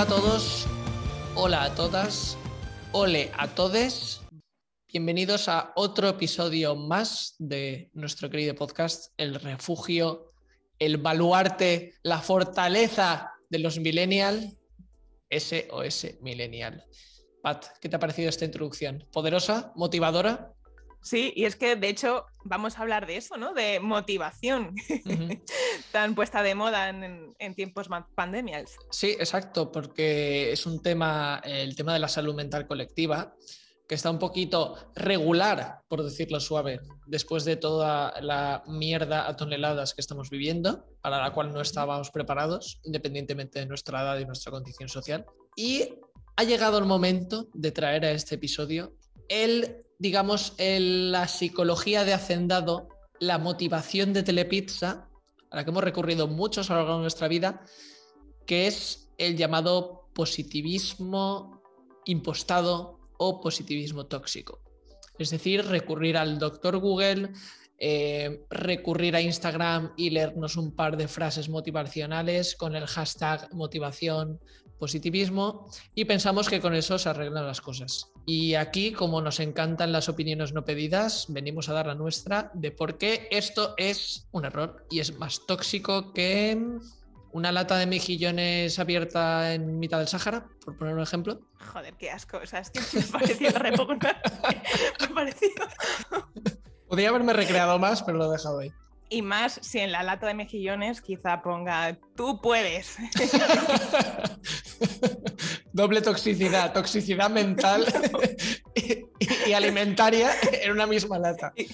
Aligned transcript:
Hola 0.00 0.08
a 0.16 0.16
todos, 0.16 0.66
hola 1.34 1.62
a 1.64 1.74
todas, 1.74 2.38
ole 2.92 3.30
a 3.36 3.48
todes. 3.48 4.22
Bienvenidos 4.90 5.46
a 5.46 5.72
otro 5.76 6.08
episodio 6.08 6.74
más 6.74 7.34
de 7.38 7.90
nuestro 7.92 8.30
querido 8.30 8.54
podcast, 8.54 9.12
El 9.18 9.34
Refugio, 9.34 10.32
el 10.78 10.96
baluarte, 10.96 11.96
la 12.02 12.18
fortaleza 12.22 13.30
de 13.50 13.58
los 13.58 13.78
millennial, 13.78 14.56
SOS 15.30 16.22
Millennial. 16.22 16.82
Pat, 17.42 17.66
¿qué 17.78 17.90
te 17.90 17.96
ha 17.96 18.00
parecido 18.00 18.30
esta 18.30 18.46
introducción? 18.46 19.06
¿Poderosa? 19.12 19.70
¿Motivadora? 19.76 20.54
Sí, 21.02 21.32
y 21.34 21.44
es 21.44 21.56
que 21.56 21.76
de 21.76 21.88
hecho 21.88 22.26
vamos 22.44 22.78
a 22.78 22.82
hablar 22.82 23.06
de 23.06 23.16
eso, 23.16 23.36
¿no? 23.36 23.54
De 23.54 23.80
motivación, 23.80 24.74
tan 25.92 26.14
puesta 26.14 26.42
de 26.42 26.54
moda 26.54 26.88
en, 26.90 27.54
tiempos 27.54 27.88
pandemias. 28.14 28.76
Sí, 28.90 29.10
exacto, 29.18 29.72
porque 29.72 30.52
es 30.52 30.66
un 30.66 30.82
tema, 30.82 31.40
el 31.44 31.74
tema 31.74 31.94
de 31.94 32.00
la 32.00 32.08
salud 32.08 32.34
mental 32.34 32.66
colectiva, 32.66 33.34
que 33.88 33.94
está 33.96 34.10
un 34.10 34.20
poquito 34.20 34.76
regular, 34.94 35.80
por 35.88 36.04
decirlo 36.04 36.38
suave, 36.38 36.80
después 37.06 37.44
de 37.44 37.56
toda 37.56 38.20
la 38.20 38.62
mierda 38.68 39.26
a 39.26 39.36
toneladas 39.36 39.94
que 39.94 40.00
estamos 40.00 40.30
viviendo, 40.30 40.86
para 41.00 41.20
la 41.20 41.32
cual 41.32 41.52
no 41.52 41.60
estábamos 41.60 42.10
preparados, 42.10 42.78
independientemente 42.84 43.58
de 43.58 43.66
nuestra 43.66 44.02
edad 44.02 44.18
y 44.18 44.26
nuestra 44.26 44.52
condición 44.52 44.88
social. 44.88 45.26
Y 45.56 45.94
ha 46.36 46.44
llegado 46.44 46.78
el 46.78 46.84
momento 46.84 47.48
de 47.52 47.72
traer 47.72 48.04
a 48.04 48.12
este 48.12 48.36
episodio 48.36 48.94
el 49.28 49.84
digamos, 50.00 50.54
la 50.58 51.28
psicología 51.28 52.04
de 52.04 52.14
hacendado, 52.14 52.88
la 53.20 53.38
motivación 53.38 54.14
de 54.14 54.22
Telepizza, 54.22 55.08
a 55.50 55.56
la 55.56 55.64
que 55.64 55.70
hemos 55.70 55.84
recurrido 55.84 56.26
muchos 56.26 56.70
a 56.70 56.74
lo 56.74 56.80
largo 56.80 56.96
de 56.96 57.02
nuestra 57.02 57.28
vida, 57.28 57.62
que 58.46 58.66
es 58.66 59.10
el 59.18 59.36
llamado 59.36 60.08
positivismo 60.14 61.62
impostado 62.06 62.98
o 63.18 63.42
positivismo 63.42 64.06
tóxico. 64.06 64.62
Es 65.18 65.28
decir, 65.28 65.66
recurrir 65.66 66.16
al 66.16 66.38
doctor 66.38 66.78
Google, 66.78 67.32
eh, 67.78 68.46
recurrir 68.48 69.14
a 69.16 69.20
Instagram 69.20 69.92
y 69.98 70.08
leernos 70.10 70.56
un 70.56 70.74
par 70.74 70.96
de 70.96 71.08
frases 71.08 71.50
motivacionales 71.50 72.56
con 72.56 72.74
el 72.74 72.86
hashtag 72.86 73.52
motivación 73.52 74.40
positivismo 74.80 75.68
y 75.94 76.06
pensamos 76.06 76.48
que 76.48 76.60
con 76.60 76.74
eso 76.74 76.98
se 76.98 77.08
arreglan 77.08 77.46
las 77.46 77.60
cosas. 77.60 78.10
Y 78.26 78.54
aquí, 78.54 78.90
como 78.90 79.22
nos 79.22 79.38
encantan 79.38 79.92
las 79.92 80.08
opiniones 80.08 80.52
no 80.52 80.64
pedidas, 80.64 81.26
venimos 81.28 81.68
a 81.68 81.74
dar 81.74 81.86
la 81.86 81.94
nuestra 81.94 82.50
de 82.54 82.72
por 82.72 82.98
qué 82.98 83.28
esto 83.30 83.74
es 83.76 84.26
un 84.32 84.44
error 84.44 84.84
y 84.90 84.98
es 84.98 85.16
más 85.16 85.46
tóxico 85.46 86.12
que 86.12 86.58
una 87.32 87.52
lata 87.52 87.76
de 87.76 87.86
mejillones 87.86 88.78
abierta 88.78 89.54
en 89.54 89.78
mitad 89.78 89.98
del 89.98 90.08
Sáhara, 90.08 90.48
por 90.64 90.76
poner 90.76 90.94
un 90.94 91.02
ejemplo. 91.02 91.40
Joder, 91.72 91.94
qué 91.94 92.10
asco. 92.10 92.38
O 92.42 92.46
sea, 92.46 92.60
es 92.60 92.70
que 92.70 92.80
me 92.98 93.02
pareció 93.04 93.50
repugnante. 93.50 94.08
me 95.00 95.08
pareció. 95.08 95.48
Podría 96.88 97.10
haberme 97.10 97.32
recreado 97.32 97.78
más, 97.78 98.02
pero 98.02 98.18
lo 98.18 98.28
he 98.28 98.36
dejado 98.36 98.58
ahí. 98.58 98.72
Y 99.12 99.22
más 99.22 99.58
si 99.60 99.80
en 99.80 99.90
la 99.90 100.04
lata 100.04 100.28
de 100.28 100.34
mejillones 100.34 101.00
quizá 101.00 101.42
ponga 101.42 101.98
tú 102.16 102.40
puedes. 102.40 102.96
Doble 105.72 106.00
toxicidad, 106.00 106.72
toxicidad 106.72 107.28
mental 107.28 107.84
y, 108.74 109.52
alimentaria 109.52 110.30
en 110.62 110.70
una 110.70 110.86
misma 110.86 111.18
lata. 111.18 111.52
Y, 111.56 111.66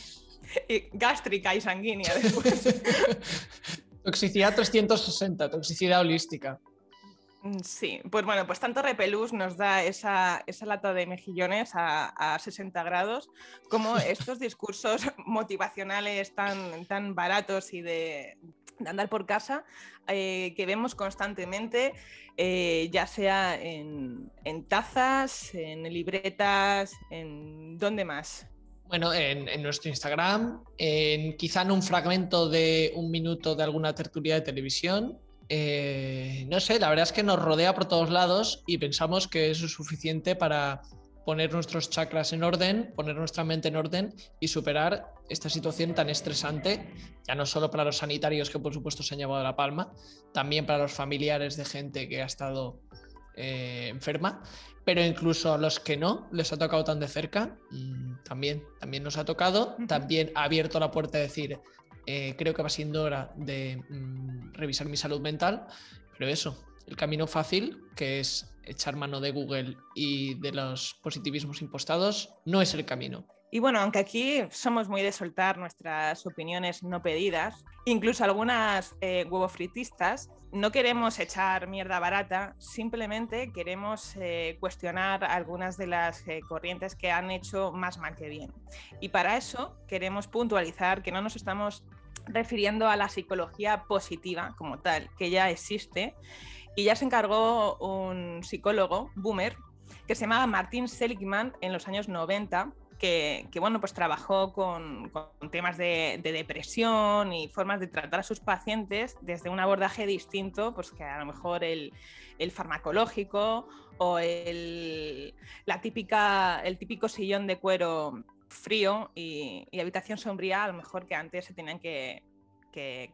gástrica 0.95 1.55
y 1.55 1.61
sanguínea 1.61 2.15
después. 2.15 2.63
Toxicidad 4.05 4.55
360, 4.55 5.51
toxicidad 5.51 6.01
holística. 6.01 6.59
Mm, 7.47 7.61
sí, 7.63 8.01
pues 8.11 8.25
bueno, 8.25 8.47
pues 8.47 8.59
tanto 8.59 8.83
Repelús 8.83 9.33
nos 9.33 9.57
da 9.57 9.85
esa, 9.85 10.45
lata 10.63 10.93
de 10.93 11.07
mejillones 11.07 11.71
a, 11.75 12.37
60 12.41 12.83
grados, 12.83 13.31
como 13.71 13.97
estos 13.99 14.41
discursos 14.41 15.03
motivacionales 15.27 16.35
tan, 16.35 16.87
tan 16.87 17.15
baratos 17.15 17.73
y 17.73 17.83
de, 17.83 18.37
andar 18.85 19.09
por 19.09 19.27
casa 19.27 19.65
eh, 20.09 20.55
que 20.57 20.67
vemos 20.67 20.95
constantemente, 20.95 21.93
eh, 22.37 22.89
ya 22.93 23.07
sea 23.07 23.61
en, 23.61 24.31
tazas, 24.69 25.55
en 25.55 25.85
libretas, 25.85 26.95
en 27.11 27.79
dónde 27.79 28.05
más. 28.05 28.47
Bueno, 28.89 29.13
en, 29.13 29.49
en, 29.49 29.63
nuestro 29.63 29.89
Instagram, 29.89 30.63
en, 30.79 31.37
quizá 31.37 31.63
en 31.63 31.71
un 31.73 31.83
fragmento 31.83 32.49
de 32.49 32.93
un 32.95 33.11
minuto 33.11 33.55
de 33.57 33.65
alguna 33.65 33.95
tertulia 33.95 34.35
de 34.35 34.43
televisión, 34.43 35.19
eh, 35.49 36.47
no 36.49 36.61
sé, 36.61 36.79
la 36.79 36.89
verdad 36.89 37.05
es 37.05 37.13
que 37.13 37.23
nos 37.23 37.41
rodea 37.41 37.75
por 37.75 37.87
todos 37.87 38.11
lados 38.11 38.63
y 38.67 38.79
pensamos 38.79 39.29
que 39.29 39.51
eso 39.51 39.67
es 39.67 39.73
suficiente 39.73 40.35
para 40.35 40.83
poner 41.25 41.53
nuestros 41.53 41.91
chakras 41.91 42.33
en 42.33 42.45
orden, 42.45 42.93
poner 42.95 43.17
nuestra 43.17 43.45
mente 43.45 43.69
en 43.69 43.77
orden 43.77 44.15
y 44.39 44.49
superar 44.49 45.13
esta 45.29 45.51
situación 45.51 45.93
tan 45.93 46.09
estresante, 46.09 46.89
ya 47.27 47.35
no 47.35 47.45
solo 47.47 47.71
para 47.71 47.85
los 47.85 47.97
sanitarios 47.97 48.49
que 48.49 48.61
por 48.61 48.73
supuesto 48.73 49.03
se 49.03 49.15
han 49.15 49.19
llevado 49.19 49.43
la 49.43 49.57
palma, 49.57 49.93
también 50.33 50.67
para 50.67 50.79
los 50.79 50.93
familiares 50.93 51.57
de 51.57 51.65
gente 51.65 52.09
que 52.09 52.23
ha 52.23 52.27
estado 52.27 52.81
eh, 53.35 53.89
enferma, 53.89 54.43
pero 54.85 55.05
incluso 55.05 55.53
a 55.53 55.59
los 55.59 55.81
que 55.81 55.97
no 55.97 56.29
les 56.31 56.53
ha 56.53 56.59
tocado 56.59 56.85
tan 56.85 57.01
de 57.01 57.09
cerca, 57.09 57.59
mm, 57.73 58.23
también, 58.23 58.63
también 58.79 59.03
nos 59.03 59.17
ha 59.17 59.25
tocado, 59.25 59.77
también 59.89 60.31
ha 60.37 60.45
abierto 60.45 60.79
la 60.79 60.93
puerta 60.93 61.19
a 61.19 61.23
decir, 61.23 61.59
eh, 62.07 62.35
creo 62.39 62.55
que 62.55 62.63
va 62.63 62.69
siendo 62.69 63.03
hora 63.03 63.33
de 63.37 63.83
mm, 63.89 64.53
revisar 64.55 64.89
mi 64.89 64.97
salud 64.97 65.21
mental, 65.21 65.67
pero 66.17 66.31
eso, 66.31 66.65
el 66.87 66.97
camino 66.97 67.27
fácil, 67.27 67.83
que 67.97 68.21
es 68.21 68.49
echar 68.65 68.97
mano 68.97 69.21
de 69.21 69.33
Google 69.33 69.77
y 69.95 70.35
de 70.41 70.53
los 70.53 70.95
positivismos 71.03 71.63
impostados, 71.63 72.35
no 72.45 72.63
es 72.63 72.75
el 72.75 72.85
camino. 72.85 73.27
Y 73.51 73.61
bueno, 73.61 73.81
aunque 73.81 74.01
aquí 74.01 74.43
somos 74.51 74.89
muy 74.89 75.03
de 75.03 75.13
soltar 75.13 75.57
nuestras 75.57 76.27
opiniones 76.27 76.83
no 76.83 77.01
pedidas, 77.01 77.65
incluso 77.85 78.25
algunas 78.25 78.97
eh, 79.01 79.25
huevo 79.31 79.49
fritistas, 79.49 80.31
no 80.53 80.73
queremos 80.73 81.19
echar 81.19 81.69
mierda 81.69 82.01
barata, 82.01 82.55
simplemente 82.59 83.53
queremos 83.53 84.17
eh, 84.17 84.57
cuestionar 84.61 85.25
algunas 85.25 85.77
de 85.77 85.87
las 85.87 86.25
corrientes 86.49 86.97
que 86.97 87.11
han 87.11 87.31
hecho 87.31 87.73
más 87.73 87.99
mal 87.99 88.15
que 88.17 88.29
bien. 88.29 88.53
Y 89.01 89.11
para 89.11 89.37
eso 89.37 89.77
queremos 89.87 90.29
puntualizar 90.29 91.03
que 91.03 91.13
no 91.13 91.23
nos 91.23 91.37
estamos 91.37 91.85
refiriendo 92.27 92.89
a 92.89 92.97
la 92.97 93.09
psicología 93.09 93.85
positiva 93.85 94.55
como 94.57 94.79
tal, 94.81 95.11
que 95.19 95.31
ya 95.31 95.51
existe. 95.51 96.15
Y 96.75 96.85
ya 96.85 96.97
se 96.97 97.05
encargó 97.05 97.77
un 97.77 98.43
psicólogo, 98.43 99.11
boomer, 99.15 99.57
que 100.07 100.15
se 100.15 100.23
llamaba 100.23 100.47
Martin 100.47 100.89
Seligman 100.89 101.55
en 101.61 101.73
los 101.73 101.89
años 101.89 102.09
90, 102.09 102.73
que, 102.99 103.49
bueno, 103.61 103.81
pues 103.81 103.93
trabajó 103.93 104.53
con, 104.53 105.11
temas 105.51 105.77
de, 105.77 106.21
depresión 106.23 107.33
y 107.33 107.49
formas 107.49 107.81
de 107.81 107.87
tratar 107.87 108.21
a 108.21 108.23
sus 108.23 108.41
pacientes 108.41 109.17
desde 109.21 109.51
un 109.51 109.61
abordaje 109.61 110.07
distinto, 110.07 110.75
pues 110.75 110.91
que 110.91 111.05
a 111.05 111.19
lo 111.19 111.27
mejor 111.27 111.65
el, 111.65 111.93
farmacológico 112.51 113.69
o 113.99 114.19
el, 114.19 115.35
la 115.67 115.81
típica, 115.81 116.61
el 116.61 116.79
típico 116.79 117.09
sillón 117.09 117.47
de 117.47 117.59
cuero 117.59 118.25
frío 118.49 119.11
y, 119.15 119.67
habitación 119.81 120.19
sombría, 120.19 120.65
a 120.65 120.69
lo 120.69 120.75
mejor 120.75 121.07
que 121.07 121.15
antes 121.15 121.45
se 121.45 121.55
tenían 121.55 121.79
que, 121.79 122.23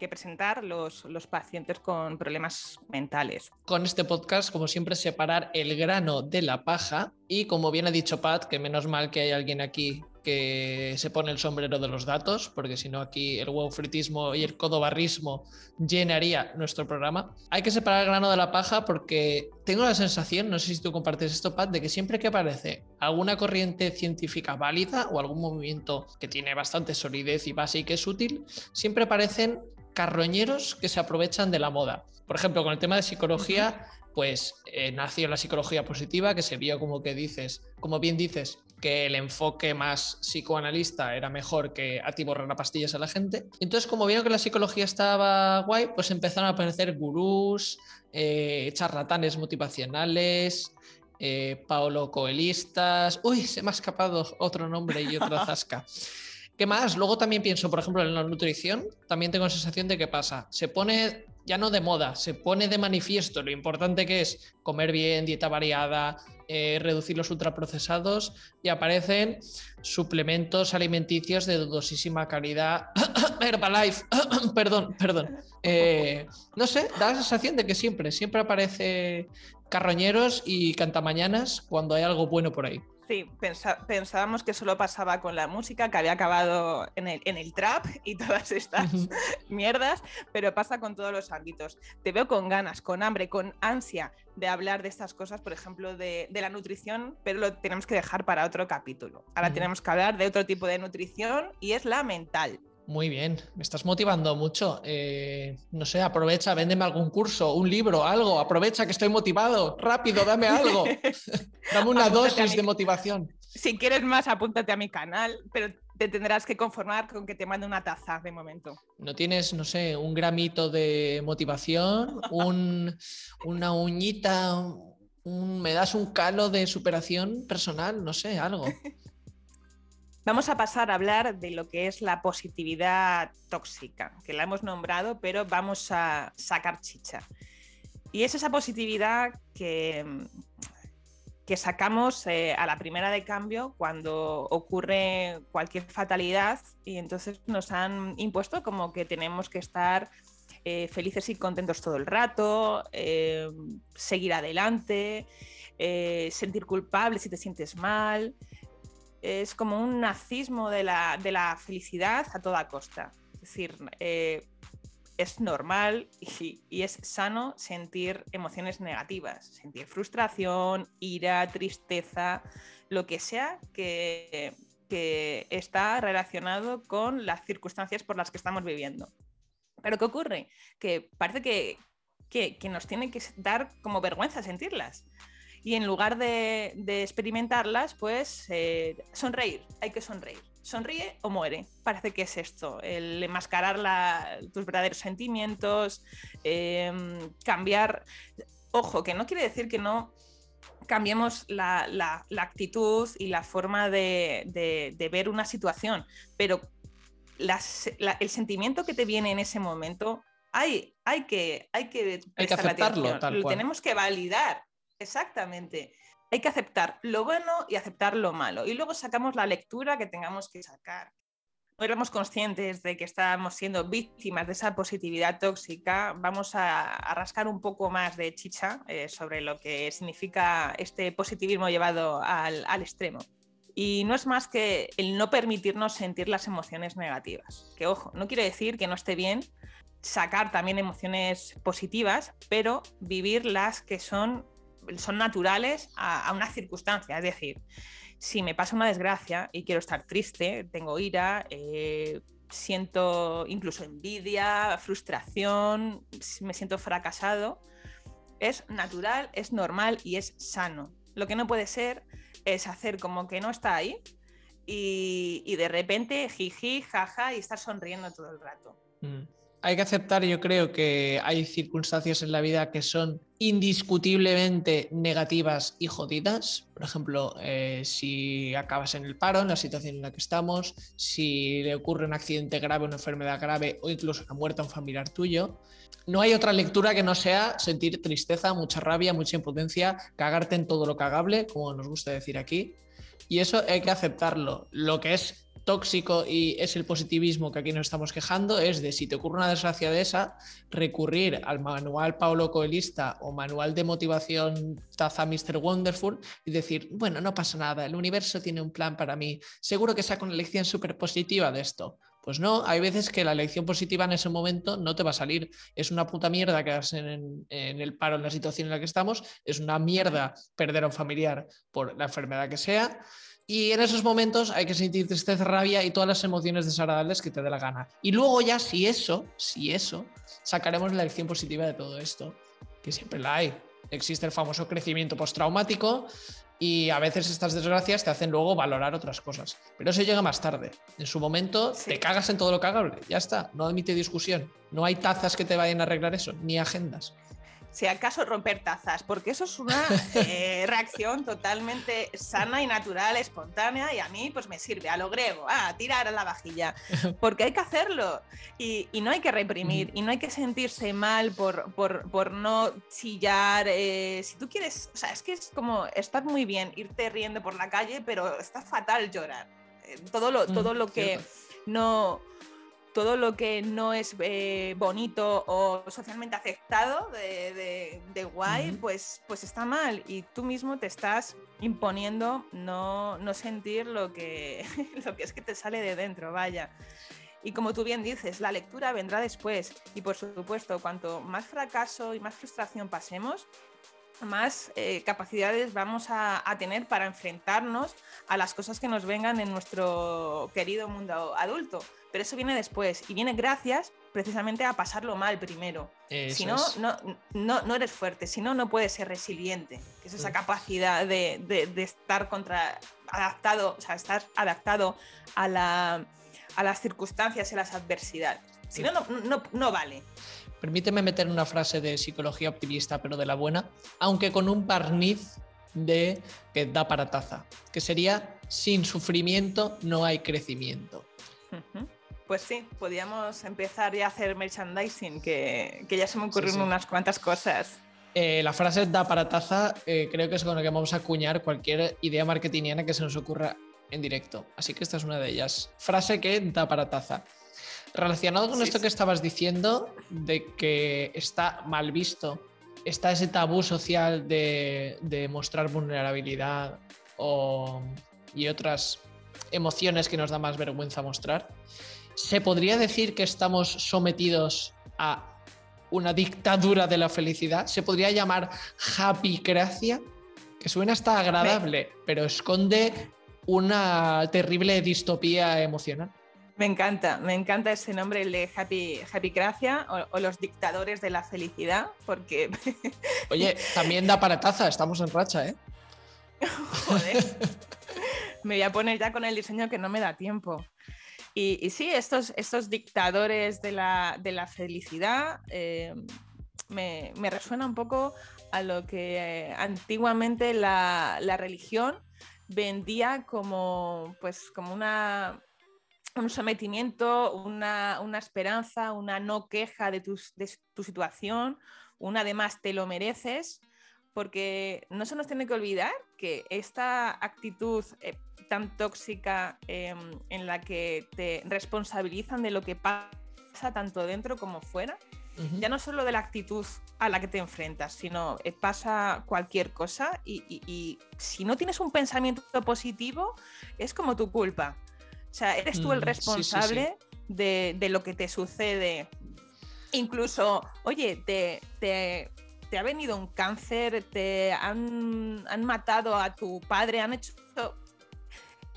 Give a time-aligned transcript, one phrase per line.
[0.08, 3.50] presentar los, los, pacientes con problemas mentales.
[3.64, 7.93] Con este podcast, como siempre, separar el grano de la paja y como bien ha
[7.93, 11.89] dicho Pat, que menos mal que hay alguien aquí que se pone el sombrero de
[11.89, 15.45] los datos, porque si no aquí el fritismo y el codobarrismo
[15.79, 17.35] llenaría nuestro programa.
[17.51, 20.83] Hay que separar el grano de la paja porque tengo la sensación, no sé si
[20.83, 25.41] tú compartes esto, Pat, de que siempre que aparece alguna corriente científica válida o algún
[25.41, 29.61] movimiento que tiene bastante solidez y base y que es útil, siempre aparecen
[29.95, 32.05] carroñeros que se aprovechan de la moda.
[32.27, 36.57] Por ejemplo, con el tema de psicología, pues eh, nació la psicología positiva, que se
[36.57, 42.00] vio como que dices, como bien dices, que el enfoque más psicoanalista era mejor que
[42.05, 43.46] atiborrar a pastillas a la gente.
[43.61, 47.79] Entonces, como vieron que la psicología estaba guay, pues empezaron a aparecer gurús,
[48.12, 50.73] eh, charlatanes motivacionales,
[51.20, 53.20] eh, Paolo Coelistas.
[53.23, 55.87] Uy, se me ha escapado otro nombre y otra zasca.
[56.58, 56.96] ¿Qué más?
[56.96, 60.49] Luego también pienso, por ejemplo, en la nutrición, también tengo la sensación de que pasa.
[60.50, 64.93] Se pone ya no de moda, se pone de manifiesto lo importante que es comer
[64.93, 66.19] bien, dieta variada,
[66.49, 69.39] eh, reducir los ultraprocesados y aparecen
[69.81, 72.87] suplementos alimenticios de dudosísima calidad.
[73.41, 74.05] Herbalife,
[74.55, 75.37] perdón, perdón.
[75.62, 79.29] Eh, no sé, da la sensación de que siempre, siempre aparece
[79.69, 82.81] carroñeros y cantamañanas cuando hay algo bueno por ahí.
[83.09, 83.29] Sí,
[83.87, 87.85] pensábamos que solo pasaba con la música, que había acabado en el, en el trap
[88.05, 88.91] y todas estas
[89.49, 90.03] mierdas,
[90.33, 91.79] pero pasa con todos los ámbitos.
[92.03, 95.97] Te veo con ganas, con hambre, con ansia de hablar de estas cosas, por ejemplo,
[95.97, 99.25] de, la nutrición, pero lo tenemos que dejar para otro capítulo.
[99.35, 102.61] Ahora tenemos que hablar de otro tipo de nutrición y es la mental.
[102.93, 104.83] Muy bien, me estás motivando mucho.
[104.85, 108.39] Eh, no sé, aprovecha, véndeme algún curso, un libro, algo.
[108.39, 109.79] Aprovecha que estoy motivado.
[109.81, 110.85] Rápido, dame algo.
[111.73, 113.33] dame una dosis de motivación.
[113.41, 117.47] Si quieres más, apúntate a mi canal, pero te tendrás que conformar con que te
[117.47, 118.77] mande una taza de momento.
[118.99, 122.21] ¿No tienes, no sé, un gramito de motivación?
[122.31, 122.94] Un,
[123.47, 124.67] una uñita,
[125.25, 128.05] me das un calo de superación personal?
[128.05, 128.67] No sé, algo.
[130.25, 134.63] Vamos a pasar a hablar de lo que es la positividad tóxica, que la hemos
[134.63, 137.27] nombrado, pero vamos a sacar chicha.
[138.13, 140.07] Y es esa positividad que,
[141.45, 147.73] que sacamos eh, a la primera de cambio cuando ocurre cualquier fatalidad y entonces nos
[147.73, 150.09] han impuesto como que tenemos que estar
[150.65, 153.51] eh, felices y contentos todo el rato, eh,
[153.97, 155.27] seguir adelante,
[156.31, 158.37] sentir culpable si te sientes mal
[159.23, 163.13] es como un nazismo de la, felicidad a toda costa.
[163.35, 164.47] Es decir, eh,
[165.17, 172.43] es normal y, es sano sentir emociones negativas, sentir frustración, ira, tristeza,
[172.89, 174.55] lo que sea que,
[175.49, 179.11] está relacionado con las circunstancias por las que estamos viviendo.
[179.83, 180.51] Pero ¿qué ocurre?
[180.79, 181.79] Que parece que,
[182.29, 185.07] que nos tiene que dar como vergüenza sentirlas
[185.64, 190.41] y en lugar de, experimentarlas, pues eh, sonreír, hay que sonreír.
[190.62, 191.67] Sonríe o muere.
[191.82, 196.05] Parece que es esto, el enmascarar tus verdaderos sentimientos,
[196.44, 198.05] em, cambiar...
[198.75, 200.14] Ojo, que no quiere decir que no
[200.87, 206.06] cambiemos la, actitud y la forma de, ver una situación,
[206.37, 206.61] pero
[207.38, 210.23] el sentimiento que te viene en ese momento
[210.53, 214.62] hay, hay que, hay que, hay que aceptarlo, Lo tenemos que validar.
[215.03, 215.93] Exactamente.
[216.31, 218.67] Hay que aceptar lo bueno y aceptar lo malo.
[218.67, 221.13] Y luego sacamos la lectura que tengamos que sacar.
[221.79, 226.15] No éramos conscientes de que estábamos siendo víctimas de esa positividad tóxica.
[226.17, 231.69] Vamos a, rascar un poco más de chicha eh, sobre lo que significa este positivismo
[231.69, 233.19] llevado al, al extremo.
[233.75, 237.75] Y no es más que el no permitirnos sentir las emociones negativas.
[237.77, 239.43] Que ojo, no quiere decir que no esté bien
[240.03, 244.44] sacar también emociones positivas, pero vivir las que son
[244.96, 247.19] son naturales a, una circunstancia.
[247.19, 247.60] Es decir,
[248.19, 252.20] si me pasa una desgracia y quiero estar triste, tengo ira, eh,
[252.51, 256.06] siento incluso envidia, frustración,
[256.41, 257.60] me siento fracasado,
[258.41, 260.93] es natural, es normal y es sano.
[261.15, 262.05] Lo que no puede ser
[262.44, 263.96] es hacer como que no está ahí
[264.67, 268.77] y, de repente jiji, jaja y estar sonriendo todo el rato.
[269.01, 274.89] Mm hay que aceptar, yo creo que hay circunstancias en la vida que son indiscutiblemente
[274.91, 276.67] negativas y jodidas.
[276.75, 280.75] Por ejemplo, eh, si acabas en el paro, en la situación en la que estamos,
[280.97, 284.71] si le ocurre un accidente grave, una enfermedad grave o incluso la muerte a un
[284.71, 285.61] familiar tuyo.
[286.09, 290.67] No hay otra lectura que no sea sentir tristeza, mucha rabia, mucha impotencia, cagarte en
[290.67, 292.75] todo lo cagable, como nos gusta decir aquí.
[293.29, 294.69] Y eso hay que aceptarlo.
[294.70, 298.93] Lo que es tóxico y es el positivismo que aquí nos estamos quejando es de
[298.93, 300.36] si te ocurre una desgracia de esa,
[300.70, 305.58] recurrir al manual Paulo Coelista o manual de motivación Taza Mr.
[305.58, 309.94] Wonderful y decir, bueno, no pasa nada, el universo tiene un plan para mí, seguro
[309.94, 311.98] que saco una lección súper positiva de esto.
[312.22, 315.12] Pues no, hay veces que la lección positiva en ese momento no te va a
[315.12, 315.50] salir.
[315.74, 318.84] Es una puta mierda quedarse en, en el paro en la situación en la que
[318.84, 323.00] estamos, es una mierda perder a un familiar por la enfermedad que sea.
[323.44, 327.32] Y en esos momentos hay que sentir tristeza, rabia y todas las emociones desagradables que
[327.32, 327.88] te dé la gana.
[328.00, 330.06] Y luego ya, si eso, si eso,
[330.44, 332.36] sacaremos la lección positiva de todo esto,
[332.84, 333.55] que siempre la hay.
[333.91, 336.06] Existe el famoso crecimiento postraumático
[336.63, 339.57] y a veces estas desgracias te hacen luego valorar otras cosas.
[339.77, 340.71] Pero eso llega más tarde.
[340.97, 343.01] En su momento te cagas en todo lo cagable.
[343.09, 344.49] Ya está, no admite discusión.
[344.71, 347.15] No hay tazas que te vayan a arreglar eso, ni agendas
[347.72, 349.82] si acaso romper tazas, porque eso es una
[350.14, 355.10] eh, reacción totalmente sana y natural, espontánea, y a mí pues me sirve, a lo
[355.10, 356.74] griego, a tirar a la vajilla,
[357.20, 358.20] porque hay que hacerlo
[358.58, 363.67] y, no hay que reprimir y no hay que sentirse mal por, por, no chillar.
[363.69, 367.43] Eh, si tú quieres, o sea, es que es como, estar muy bien irte riendo
[367.43, 369.48] por la calle, pero está fatal llorar.
[369.84, 371.19] Eh, todo lo, todo lo que
[371.67, 372.20] no
[372.93, 379.65] todo lo que no es eh, bonito o socialmente aceptado de, guay, pues, pues está
[379.65, 384.65] mal y tú mismo te estás imponiendo no, sentir lo que,
[385.05, 386.70] lo que es que te sale de dentro, vaya.
[387.44, 392.15] Y como tú bien dices, la lectura vendrá después y por supuesto, cuanto más fracaso
[392.15, 393.49] y más frustración pasemos,
[394.20, 397.94] más eh, capacidades vamos a, tener para enfrentarnos
[398.29, 401.81] a las cosas que nos vengan en nuestro querido mundo adulto.
[402.13, 405.91] Pero eso viene después y viene gracias precisamente a pasarlo mal primero.
[406.11, 406.57] si no,
[407.33, 409.81] no, no, eres fuerte, si no, no puedes ser resiliente.
[410.05, 412.79] es esa capacidad de, estar contra,
[413.09, 414.97] adaptado, o sea, estar adaptado
[415.35, 416.07] a, la,
[416.57, 418.43] a las circunstancias y a las adversidades.
[418.69, 420.03] Si no, no, no vale.
[420.61, 425.39] Permíteme meter una frase de psicología optimista, pero de la buena, aunque con un barniz
[425.75, 426.23] de
[426.55, 431.05] que da para taza, que sería sin sufrimiento no hay crecimiento.
[432.32, 437.19] Pues sí, podríamos empezar ya a hacer merchandising, que, ya se me ocurrieron unas cuantas
[437.19, 437.77] cosas.
[438.15, 440.96] Eh, la frase da para taza eh, creo que es con la que vamos a
[440.96, 443.55] acuñar cualquier idea marketingiana que se nos ocurra
[443.91, 444.46] en directo.
[444.56, 445.69] Así que esta es una de ellas.
[445.77, 447.22] Frase que da para taza.
[447.93, 452.41] Relacionado con esto que estabas diciendo, de que está mal visto,
[452.86, 456.79] está ese tabú social de, mostrar vulnerabilidad
[458.34, 459.01] y otras
[459.51, 461.46] emociones que nos da más vergüenza mostrar.
[462.15, 465.25] ¿Se podría decir que estamos sometidos a
[465.91, 467.67] una dictadura de la felicidad?
[467.67, 468.51] ¿Se podría llamar
[468.99, 470.01] happycracia?
[470.59, 472.93] Que suena hasta agradable, pero esconde
[473.47, 476.11] una terrible distopía emocional.
[476.57, 479.33] Me encanta, me encanta ese nombre, el de Happy, Happy
[480.11, 482.51] o, los dictadores de la felicidad, porque...
[483.31, 485.57] Oye, también da para taza, estamos en racha, ¿eh?
[486.87, 487.25] Joder.
[488.45, 490.65] Me voy a poner ya con el diseño que no me da tiempo.
[491.34, 495.94] Y, sí, estos, estos dictadores de la, felicidad eh,
[496.69, 498.15] me, resuena un poco
[498.51, 501.96] a lo que eh, antiguamente la, la religión
[502.48, 505.43] vendía como, pues, como una
[506.15, 511.58] un sometimiento, una, esperanza, una no queja de tu, situación,
[511.98, 513.61] un además te lo mereces,
[514.14, 518.16] porque no se nos tiene que olvidar que esta actitud eh,
[518.49, 524.61] tan tóxica em, en la que te responsabilizan de lo que pasa tanto dentro como
[524.61, 524.99] fuera,
[525.59, 526.66] ya no solo de la actitud
[526.99, 531.90] a la que te enfrentas, sino eh, pasa cualquier cosa y si no tienes un
[531.90, 533.35] pensamiento positivo,
[533.79, 534.77] es como tu culpa.
[535.33, 539.09] O sea, eres tú el mm, responsable De, lo que te sucede.
[539.92, 542.31] Incluso, oye, te, te,
[542.79, 547.33] ha venido un cáncer, te han, matado a tu padre, han hecho...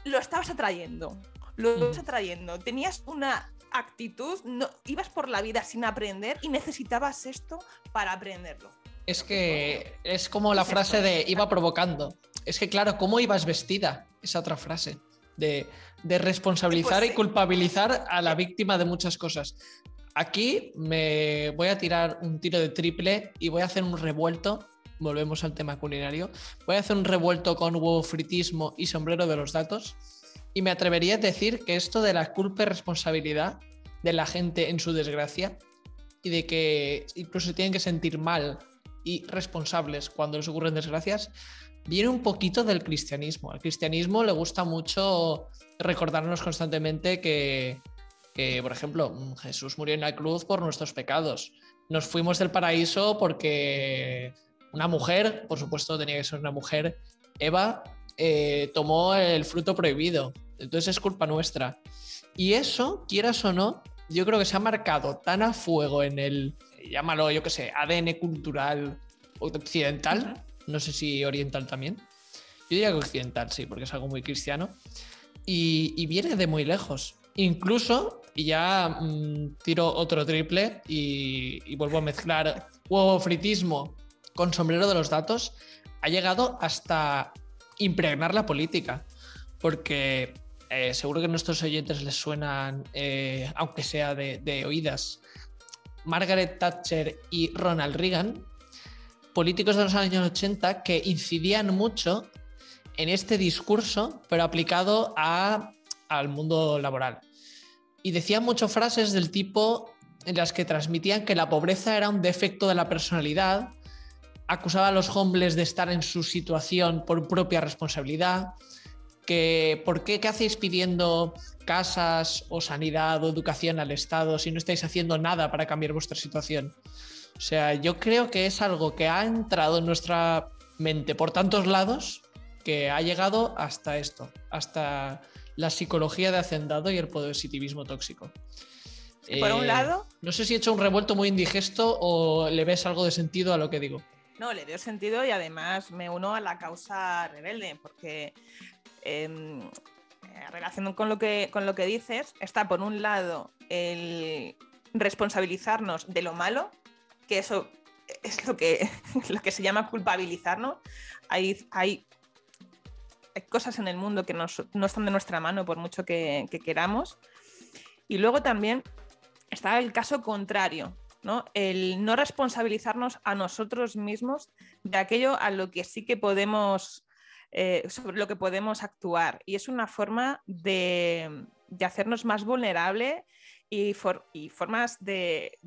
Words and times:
Lo 0.04 0.20
estabas 0.20 0.50
atrayendo, 0.50 1.20
lo 1.56 1.74
estabas 1.74 1.98
atrayendo. 1.98 2.60
Tenías 2.60 3.02
una 3.08 3.52
actitud, 3.72 4.40
no, 4.46 4.70
ibas 4.86 5.10
por 5.10 5.30
la 5.30 5.42
vida 5.42 5.64
sin 5.64 5.84
aprender 5.84 6.38
y 6.42 6.50
necesitabas 6.50 7.26
esto 7.26 7.60
para 7.92 8.14
aprenderlo. 8.14 8.72
Es 9.06 9.24
que 9.24 9.94
es 10.04 10.30
como 10.30 10.54
la 10.54 10.66
frase 10.66 11.02
de 11.02 11.26
iba 11.28 11.50
provocando. 11.50 12.18
Es 12.46 12.60
que 12.60 12.70
claro, 12.70 12.98
¿cómo 12.98 13.20
ibas 13.20 13.46
vestida? 13.46 14.08
Esa 14.22 14.40
otra 14.40 14.58
frase 14.58 14.98
de, 15.38 15.68
responsabilizar 16.04 17.00
pues 17.00 17.12
y 17.12 17.14
culpabilizar 17.14 18.06
a 18.10 18.22
la 18.22 18.36
víctima 18.36 18.78
de 18.78 18.86
muchas 18.86 19.18
cosas. 19.18 19.56
Aquí 20.18 20.72
me 20.76 21.50
voy 21.52 21.68
a 21.68 21.78
tirar 21.78 22.20
un 22.22 22.40
tiro 22.40 22.58
de 22.58 22.70
triple 22.70 23.34
y 23.38 23.50
voy 23.50 23.62
a 23.62 23.66
hacer 23.66 23.84
un 23.84 23.98
revuelto. 23.98 24.66
Volvemos 24.98 25.44
al 25.44 25.54
tema 25.54 25.78
culinario. 25.78 26.32
Voy 26.66 26.78
a 26.78 26.80
hacer 26.80 26.96
un 26.96 27.04
revuelto 27.04 27.58
con 27.58 27.76
huevo 27.76 28.02
fritismo 28.02 28.74
y 28.78 28.86
sombrero 28.86 29.28
de 29.28 29.36
los 29.36 29.52
datos. 29.52 29.98
Y 30.54 30.62
me 30.62 30.72
atrevería 30.72 31.16
a 31.16 31.18
decir 31.18 31.66
que 31.66 31.76
esto 31.76 32.02
de 32.02 32.14
la 32.14 32.32
culpa 32.32 32.64
y 32.64 32.68
responsabilidad 32.68 33.60
de 34.04 34.14
la 34.14 34.26
gente 34.26 34.70
en 34.70 34.80
su 34.80 34.94
desgracia 34.94 35.60
y 36.24 36.30
de 36.30 36.46
que 36.46 37.08
incluso 37.16 37.54
tienen 37.54 37.74
que 37.74 37.82
sentir 37.82 38.18
mal 38.18 38.58
y 39.04 39.26
responsables 39.26 40.10
cuando 40.10 40.38
les 40.38 40.48
ocurren 40.48 40.76
desgracias, 40.76 41.30
viene 41.90 42.08
un 42.08 42.24
poquito 42.24 42.64
del 42.64 42.86
cristianismo. 42.86 43.52
Al 43.52 43.60
cristianismo 43.60 44.24
le 44.24 44.32
gusta 44.32 44.64
mucho 44.64 45.50
recordarnos 45.78 46.42
constantemente 46.42 47.20
que, 47.20 47.82
que, 48.36 48.62
por 48.62 48.72
ejemplo, 48.72 49.16
Jesús 49.38 49.78
murió 49.78 49.96
en 49.96 50.02
la 50.02 50.16
cruz 50.16 50.46
por 50.46 50.62
nuestros 50.62 50.94
pecados. 50.94 51.54
Nos 51.90 52.06
fuimos 52.06 52.38
del 52.38 52.52
paraíso 52.52 53.18
porque 53.18 54.34
una 54.74 54.88
mujer, 54.88 55.48
por 55.48 55.58
supuesto 55.58 55.98
tenía 55.98 56.18
que 56.18 56.24
ser 56.24 56.40
una 56.40 56.52
mujer, 56.52 56.98
Eva, 57.40 57.84
eh, 58.18 58.70
tomó 58.74 59.16
el 59.16 59.46
fruto 59.46 59.74
prohibido. 59.74 60.34
Entonces 60.60 60.90
es 60.90 61.00
culpa 61.00 61.26
nuestra. 61.26 61.80
Y 62.36 62.54
eso, 62.54 63.06
quieras 63.08 63.44
o 63.46 63.54
no, 63.54 63.82
yo 64.10 64.26
creo 64.26 64.38
que 64.38 64.46
se 64.46 64.58
ha 64.58 64.60
marcado 64.60 65.18
tan 65.18 65.42
a 65.42 65.54
fuego 65.54 66.04
en 66.04 66.20
el, 66.20 66.56
llámalo, 66.92 67.32
yo 67.32 67.42
qué 67.42 67.50
sé, 67.50 67.72
ADN 67.76 68.14
cultural 68.20 69.00
occidental, 69.40 70.44
no 70.68 70.80
sé 70.80 70.92
si 70.92 71.24
oriental 71.24 71.68
también. 71.68 71.96
Yo 71.96 72.70
diría 72.70 72.90
que 72.90 72.96
occidental, 72.96 73.52
sí, 73.52 73.66
porque 73.66 73.84
es 73.84 73.94
algo 73.94 74.08
muy 74.08 74.22
cristiano. 74.22 74.70
Y, 75.46 76.06
viene 76.08 76.36
de 76.36 76.48
muy 76.48 76.66
lejos. 76.66 77.16
Incluso, 77.36 78.22
y 78.34 78.46
ya 78.46 78.98
mm, 79.02 79.58
tiro 79.64 79.94
otro 79.94 80.26
triple 80.26 80.82
y, 80.88 81.76
vuelvo 81.76 81.98
a 81.98 82.02
mezclar 82.02 82.70
huevo 82.90 83.20
fritismo 83.20 83.96
con 84.36 84.54
sombrero 84.54 84.88
de 84.88 84.94
los 84.94 85.10
datos, 85.10 85.54
ha 86.02 86.10
llegado 86.10 86.58
hasta 86.62 87.34
impregnar 87.78 88.34
la 88.34 88.46
política. 88.46 89.06
Porque 89.60 90.34
eh, 90.70 90.94
seguro 90.94 91.20
que 91.20 91.26
a 91.26 91.30
nuestros 91.30 91.62
oyentes 91.64 92.04
les 92.04 92.16
suenan, 92.16 92.84
eh, 92.94 93.52
aunque 93.56 93.84
sea 93.84 94.16
de, 94.16 94.64
oídas, 94.66 95.22
Margaret 96.06 96.60
Thatcher 96.60 97.20
y 97.32 97.52
Ronald 97.54 97.96
Reagan, 97.96 98.46
políticos 99.34 99.76
de 99.76 99.84
los 99.84 99.96
años 99.96 100.26
80 100.26 100.84
que 100.84 101.02
incidían 101.04 101.76
mucho 101.76 102.30
en 102.98 103.10
este 103.10 103.38
discurso, 103.38 104.22
pero 104.30 104.44
aplicado 104.44 105.14
al 106.10 106.30
mundo 106.30 106.80
laboral. 106.80 107.20
Y 108.04 108.12
decían 108.12 108.44
muchas 108.44 108.72
frases 108.72 109.12
del 109.12 109.32
tipo 109.32 109.92
en 110.26 110.36
las 110.36 110.54
que 110.54 110.66
transmitían 110.66 111.26
que 111.26 111.36
la 111.36 111.50
pobreza 111.50 111.98
era 111.98 112.10
un 112.10 112.22
defecto 112.22 112.68
de 112.68 112.76
la 112.76 112.90
personalidad, 112.90 113.70
acusaba 114.48 114.90
a 114.90 114.92
los 114.92 115.16
hombres 115.16 115.56
de 115.56 115.64
estar 115.64 115.90
en 115.92 116.02
su 116.02 116.24
situación 116.24 117.04
por 117.06 117.28
propia 117.28 117.62
responsabilidad, 117.62 118.54
que 119.26 119.82
por 119.86 120.04
qué, 120.04 120.20
qué 120.20 120.28
hacéis 120.28 120.56
pidiendo 120.56 121.34
casas 121.66 122.46
o 122.50 122.62
sanidad 122.62 123.24
o 123.24 123.30
educación 123.30 123.80
al 123.80 123.92
Estado 123.92 124.38
si 124.38 124.52
no 124.52 124.60
estáis 124.60 124.84
haciendo 124.84 125.18
nada 125.18 125.50
para 125.52 125.66
cambiar 125.66 125.94
vuestra 125.94 126.16
situación. 126.16 126.76
O 127.38 127.42
sea, 127.42 127.74
yo 127.74 128.00
creo 128.00 128.30
que 128.30 128.46
es 128.46 128.62
algo 128.62 128.96
que 128.96 129.08
ha 129.08 129.26
entrado 129.26 129.80
en 129.80 129.86
nuestra 129.86 130.50
mente 130.78 131.16
por 131.16 131.32
tantos 131.32 131.68
lados 131.68 132.22
que 132.64 132.90
ha 132.90 133.02
llegado 133.02 133.54
hasta 133.58 133.98
esto, 133.98 134.30
hasta 134.50 135.22
la 135.56 135.70
psicología 135.70 136.32
de 136.32 136.38
hacendado 136.38 136.92
y 136.92 136.98
el 136.98 137.08
positivismo 137.08 137.86
tóxico. 137.86 138.32
por 139.40 139.52
un 139.52 139.64
eh, 139.64 139.68
lado. 139.68 140.08
No 140.22 140.32
sé 140.32 140.46
si 140.46 140.54
he 140.54 140.58
hecho 140.58 140.74
un 140.74 140.80
revuelto 140.80 141.16
muy 141.16 141.28
indigesto 141.28 141.98
o 142.00 142.50
le 142.50 142.66
ves 142.66 142.86
algo 142.86 143.06
de 143.06 143.12
sentido 143.12 143.54
a 143.54 143.58
lo 143.58 143.70
que 143.70 143.80
digo. 143.80 144.02
No, 144.40 144.52
le 144.52 144.66
veo 144.66 144.78
sentido 144.78 145.24
y 145.24 145.32
además 145.32 145.92
me 145.92 146.10
uno 146.10 146.36
a 146.36 146.42
la 146.42 146.58
causa 146.58 147.28
rebelde, 147.30 147.80
porque 147.82 148.34
Em, 149.06 149.62
eh, 149.62 150.50
relación 150.52 150.92
con 150.94 151.08
lo, 151.10 151.20
que, 151.20 151.50
con 151.54 151.68
lo 151.68 151.76
que 151.76 151.86
dices, 151.86 152.34
está 152.40 152.68
por 152.68 152.82
un 152.82 153.04
lado 153.04 153.52
el 153.70 154.56
responsabilizarnos 154.94 156.12
de 156.12 156.24
lo 156.24 156.34
malo, 156.34 156.72
que 157.28 157.38
eso 157.38 157.70
es 158.24 158.46
lo 158.48 158.58
que, 158.58 158.90
lo 159.30 159.42
que 159.42 159.52
se 159.52 159.62
llama 159.62 159.90
culpabilizarnos. 159.92 160.78
Hay, 161.30 161.68
hay, 161.70 162.08
cosas 163.44 163.80
en 163.80 163.88
el 163.88 163.98
mundo 163.98 164.26
que 164.26 164.34
no 164.34 164.46
están 164.86 165.06
de 165.06 165.12
nuestra 165.12 165.40
mano 165.40 165.66
por 165.66 165.78
mucho 165.78 166.06
que, 166.06 166.48
queramos. 166.64 167.18
Y 168.08 168.18
luego 168.18 168.42
también 168.42 168.84
está 169.50 169.80
el 169.80 169.92
caso 169.92 170.22
contrario, 170.22 170.96
¿no? 171.24 171.46
El 171.54 172.04
no 172.04 172.16
responsabilizarnos 172.16 173.20
a 173.24 173.36
nosotros 173.36 173.96
mismos 173.96 174.52
de 174.84 174.98
aquello 174.98 175.40
a 175.40 175.50
lo 175.50 175.72
que 175.72 175.84
sí 175.84 176.06
que 176.06 176.18
podemos 176.18 177.06
eh, 177.52 177.84
sobre 177.90 178.18
lo 178.18 178.28
que 178.28 178.36
podemos 178.36 178.84
actuar. 178.84 179.42
Y 179.46 179.56
es 179.56 179.68
una 179.68 179.88
forma 179.88 180.42
de, 180.46 181.46
hacernos 181.82 182.26
más 182.26 182.46
vulnerable 182.46 183.26
y, 183.70 183.94
formas 183.94 184.98
de, 185.00 185.58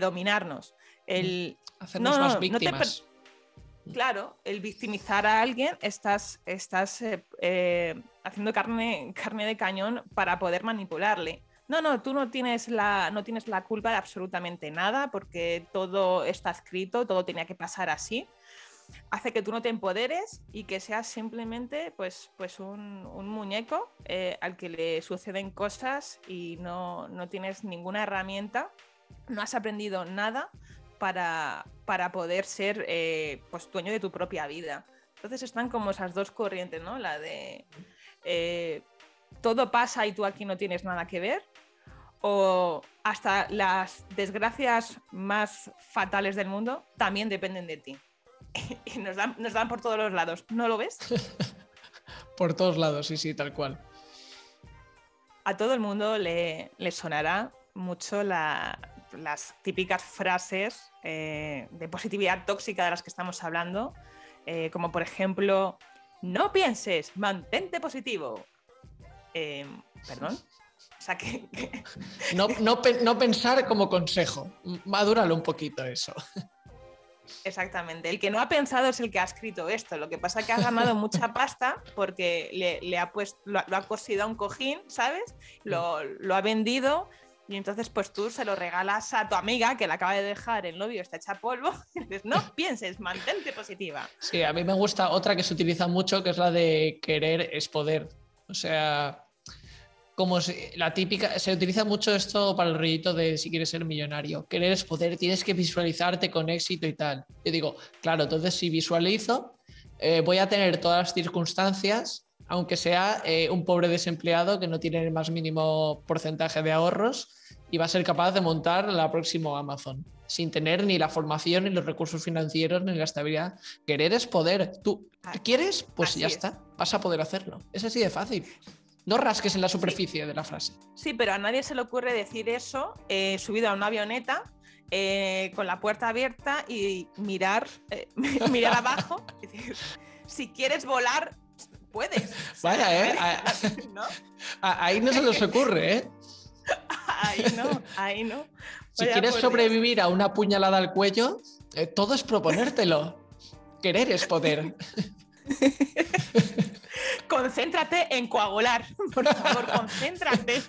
dominarnos. 0.00 0.74
El, 1.06 1.56
hacernos 1.80 2.18
más 2.18 2.40
víctimas. 2.40 3.04
Claro, 3.92 4.36
el 4.44 4.60
victimizar 4.60 5.26
a 5.26 5.40
alguien, 5.40 5.76
estás, 5.82 6.40
estás 6.46 7.02
eh, 7.02 7.24
eh, 7.40 8.00
haciendo 8.24 8.52
carne, 8.52 9.12
carne 9.14 9.46
de 9.46 9.56
cañón 9.56 10.02
para 10.14 10.38
poder 10.38 10.64
manipularle. 10.64 11.42
No, 11.66 11.82
no, 11.82 12.00
tú 12.00 12.14
no 12.14 12.30
tienes, 12.30 12.68
la, 12.68 13.10
no 13.10 13.24
tienes 13.24 13.46
la 13.46 13.64
culpa 13.64 13.90
de 13.90 13.96
absolutamente 13.96 14.70
nada 14.70 15.10
porque 15.10 15.66
todo 15.72 16.24
está 16.24 16.50
escrito, 16.50 17.06
todo 17.06 17.24
tenía 17.24 17.44
que 17.44 17.54
pasar 17.54 17.90
así 17.90 18.26
hace 19.10 19.32
que 19.32 19.42
tú 19.42 19.50
no 19.50 19.62
te 19.62 19.68
empoderes 19.68 20.42
y 20.52 20.64
que 20.64 20.80
seas 20.80 21.06
simplemente 21.06 21.92
pues, 21.96 22.30
pues 22.36 22.60
un, 22.60 23.04
muñeco 23.28 23.90
eh, 24.04 24.38
al 24.40 24.56
que 24.56 24.68
le 24.68 25.02
suceden 25.02 25.50
cosas 25.50 26.20
y 26.26 26.56
no, 26.60 27.08
tienes 27.30 27.64
ninguna 27.64 28.02
herramienta, 28.02 28.70
no 29.28 29.42
has 29.42 29.54
aprendido 29.54 30.04
nada 30.04 30.50
para, 30.98 31.64
poder 32.12 32.44
ser 32.44 32.84
eh, 32.88 33.42
pues, 33.50 33.70
dueño 33.70 33.92
de 33.92 34.00
tu 34.00 34.10
propia 34.10 34.46
vida. 34.46 34.86
Entonces 35.16 35.42
están 35.42 35.68
como 35.68 35.90
esas 35.90 36.14
dos 36.14 36.30
corrientes, 36.30 36.82
¿no? 36.82 36.98
La 36.98 37.18
de 37.18 37.66
eh, 38.24 38.82
todo 39.40 39.70
pasa 39.70 40.06
y 40.06 40.12
tú 40.12 40.24
aquí 40.24 40.44
no 40.44 40.56
tienes 40.56 40.84
nada 40.84 41.06
que 41.06 41.20
ver, 41.20 41.42
o 42.20 42.82
hasta 43.04 43.48
las 43.50 44.06
desgracias 44.16 44.98
más 45.10 45.70
fatales 45.78 46.36
del 46.36 46.48
mundo 46.48 46.84
también 46.96 47.28
dependen 47.28 47.66
de 47.66 47.76
ti. 47.76 47.98
y 48.84 48.98
nos 48.98 49.16
dan, 49.16 49.36
nos 49.38 49.52
dan 49.52 49.68
por 49.68 49.80
todos 49.80 49.98
los 49.98 50.12
lados. 50.12 50.44
¿No 50.50 50.68
lo 50.68 50.76
ves? 50.76 50.98
por 52.36 52.54
todos 52.54 52.76
lados, 52.76 53.06
sí, 53.06 53.16
sí, 53.16 53.34
tal 53.34 53.52
cual. 53.52 53.80
A 55.44 55.56
todo 55.56 55.72
el 55.74 55.80
mundo 55.80 56.18
le, 56.18 56.70
sonará 56.90 57.52
mucho 57.74 58.22
las 59.18 59.54
típicas 59.62 60.02
frases 60.02 60.90
eh, 61.02 61.68
de 61.70 61.88
positividad 61.88 62.44
tóxica 62.46 62.84
de 62.84 62.90
las 62.90 63.02
que 63.02 63.10
estamos 63.10 63.42
hablando, 63.44 63.94
eh, 64.46 64.70
como 64.70 64.90
por 64.90 65.02
ejemplo, 65.02 65.78
no 66.22 66.52
pienses, 66.52 67.16
mantente 67.16 67.80
positivo. 67.80 68.44
Eh, 69.34 69.66
Perdón. 70.06 70.38
O 70.78 71.00
sea, 71.00 71.18
que, 71.18 71.48
No, 72.34 72.48
no, 72.60 72.80
no, 73.02 73.18
pensar 73.18 73.66
como 73.66 73.88
consejo. 73.88 74.50
Madúralo 74.84 75.34
un 75.34 75.42
poquito 75.42 75.84
eso. 75.84 76.14
Exactamente. 77.44 78.10
El 78.10 78.18
que 78.18 78.30
no 78.30 78.40
ha 78.40 78.48
pensado 78.48 78.88
es 78.88 79.00
el 79.00 79.10
que 79.10 79.18
ha 79.18 79.24
escrito 79.24 79.68
esto. 79.68 79.96
Lo 79.96 80.08
que 80.08 80.18
pasa 80.18 80.40
es 80.40 80.46
que 80.46 80.52
ha 80.52 80.60
ganado 80.60 80.94
mucha 80.94 81.32
pasta 81.32 81.82
porque 81.94 82.80
le, 82.82 82.98
ha 82.98 83.12
puesto, 83.12 83.38
lo, 83.44 83.60
ha 83.60 83.82
cosido 83.82 84.24
a 84.24 84.26
un 84.26 84.34
cojín, 84.34 84.80
¿sabes? 84.88 85.34
Lo, 85.64 85.98
ha 86.34 86.40
vendido 86.40 87.08
y 87.48 87.56
entonces 87.56 87.88
pues 87.88 88.12
tú 88.12 88.30
se 88.30 88.44
lo 88.44 88.54
regalas 88.54 89.14
a 89.14 89.28
tu 89.28 89.34
amiga 89.34 89.76
que 89.76 89.86
la 89.86 89.94
acaba 89.94 90.12
de 90.12 90.22
dejar 90.22 90.66
el 90.66 90.78
novio 90.78 91.00
está 91.00 91.16
hecha 91.16 91.34
polvo. 91.34 91.72
Y 91.94 92.00
dices, 92.00 92.24
no 92.24 92.54
pienses, 92.54 93.00
mantente 93.00 93.52
positiva. 93.52 94.08
Sí, 94.18 94.42
a 94.42 94.52
mí 94.52 94.62
me 94.64 94.74
gusta 94.74 95.10
otra 95.10 95.34
que 95.34 95.42
se 95.42 95.54
utiliza 95.54 95.88
mucho 95.88 96.22
que 96.22 96.30
es 96.30 96.38
la 96.38 96.50
de 96.50 97.00
querer 97.02 97.48
es 97.52 97.68
poder. 97.68 98.08
O 98.48 98.54
sea, 98.54 99.24
como 100.14 100.38
la 100.76 100.92
típica, 100.92 101.38
se 101.38 101.52
utiliza 101.52 101.84
mucho 101.84 102.14
esto 102.14 102.54
para 102.54 102.70
el 102.70 102.78
rollito 102.78 103.14
de 103.14 103.38
si 103.38 103.50
quieres 103.50 103.70
ser 103.70 103.84
millonario. 103.84 104.46
Querer 104.46 104.72
es 104.72 104.84
poder, 104.84 105.16
tienes 105.16 105.42
que 105.42 105.54
visualizarte 105.54 106.30
con 106.30 106.50
éxito 106.50 106.86
y 106.86 106.92
tal. 106.92 107.24
Yo 107.44 107.52
digo, 107.52 107.76
claro, 108.02 108.24
entonces 108.24 108.54
si 108.54 108.68
visualizo, 108.68 109.58
eh, 109.98 110.20
voy 110.20 110.38
a 110.38 110.48
tener 110.48 110.78
todas 110.78 111.06
las 111.06 111.14
circunstancias, 111.14 112.27
aunque 112.48 112.76
sea 112.76 113.22
eh, 113.24 113.50
un 113.50 113.64
pobre 113.64 113.88
desempleado 113.88 114.58
que 114.58 114.66
no 114.66 114.80
tiene 114.80 115.02
el 115.02 115.12
más 115.12 115.30
mínimo 115.30 116.02
porcentaje 116.06 116.62
de 116.62 116.72
ahorros 116.72 117.28
y 117.70 117.78
va 117.78 117.84
a 117.84 117.88
ser 117.88 118.02
capaz 118.04 118.32
de 118.32 118.40
montar 118.40 118.92
la 118.92 119.12
próxima 119.12 119.58
Amazon 119.58 120.04
sin 120.26 120.50
tener 120.50 120.84
ni 120.84 120.98
la 120.98 121.08
formación, 121.08 121.64
ni 121.64 121.70
los 121.70 121.84
recursos 121.84 122.22
financieros, 122.22 122.82
ni 122.82 122.94
la 122.94 123.04
estabilidad. 123.04 123.58
Querer 123.86 124.12
es 124.12 124.26
poder. 124.26 124.72
Tú 124.82 125.08
quieres, 125.42 125.84
pues 125.96 126.14
ya 126.14 126.26
está, 126.26 126.60
vas 126.76 126.94
a 126.94 127.00
poder 127.00 127.20
hacerlo. 127.20 127.58
Es 127.72 127.82
así 127.84 127.98
de 127.98 128.10
fácil. 128.10 128.44
No 129.06 129.16
rasques 129.16 129.54
en 129.54 129.62
la 129.62 129.70
superficie 129.70 130.26
de 130.26 130.34
la 130.34 130.44
frase. 130.44 130.74
Sí, 130.94 131.14
pero 131.14 131.32
a 131.32 131.38
nadie 131.38 131.62
se 131.62 131.74
le 131.74 131.80
ocurre 131.80 132.12
decir 132.12 132.48
eso 132.50 132.92
eh, 133.08 133.38
subido 133.38 133.70
a 133.70 133.72
una 133.72 133.86
avioneta 133.86 134.44
eh, 134.90 135.50
con 135.54 135.66
la 135.66 135.80
puerta 135.80 136.08
abierta 136.08 136.64
y 136.68 137.08
mirar, 137.16 137.66
eh, 137.90 138.06
mirar 138.50 138.76
abajo. 138.76 139.24
si 140.26 140.48
quieres 140.48 140.84
volar, 140.84 141.36
puedes. 141.92 142.30
Vaya, 142.62 143.08
¿eh? 143.08 143.16
Ahí 144.60 145.00
no 145.00 145.12
se 145.12 145.22
nos 145.22 145.40
ocurre, 145.42 145.96
¿eh? 145.96 146.08
Ahí 147.20 147.44
no, 147.56 147.82
ahí 147.96 148.24
no. 148.24 148.46
si 148.92 149.06
quieres 149.06 149.34
sobrevivir 149.34 150.00
a 150.00 150.06
una 150.06 150.34
puñalada 150.34 150.76
al 150.76 150.92
cuello, 150.92 151.40
todo 151.96 152.14
es 152.14 152.22
proponértelo. 152.22 153.18
Querer 153.82 154.12
es 154.12 154.26
poder. 154.26 154.76
concéntrate 157.28 158.06
en 158.16 158.28
coagular. 158.28 158.84
Por 159.12 159.26
favor, 159.26 159.66
concéntrate. 159.66 160.62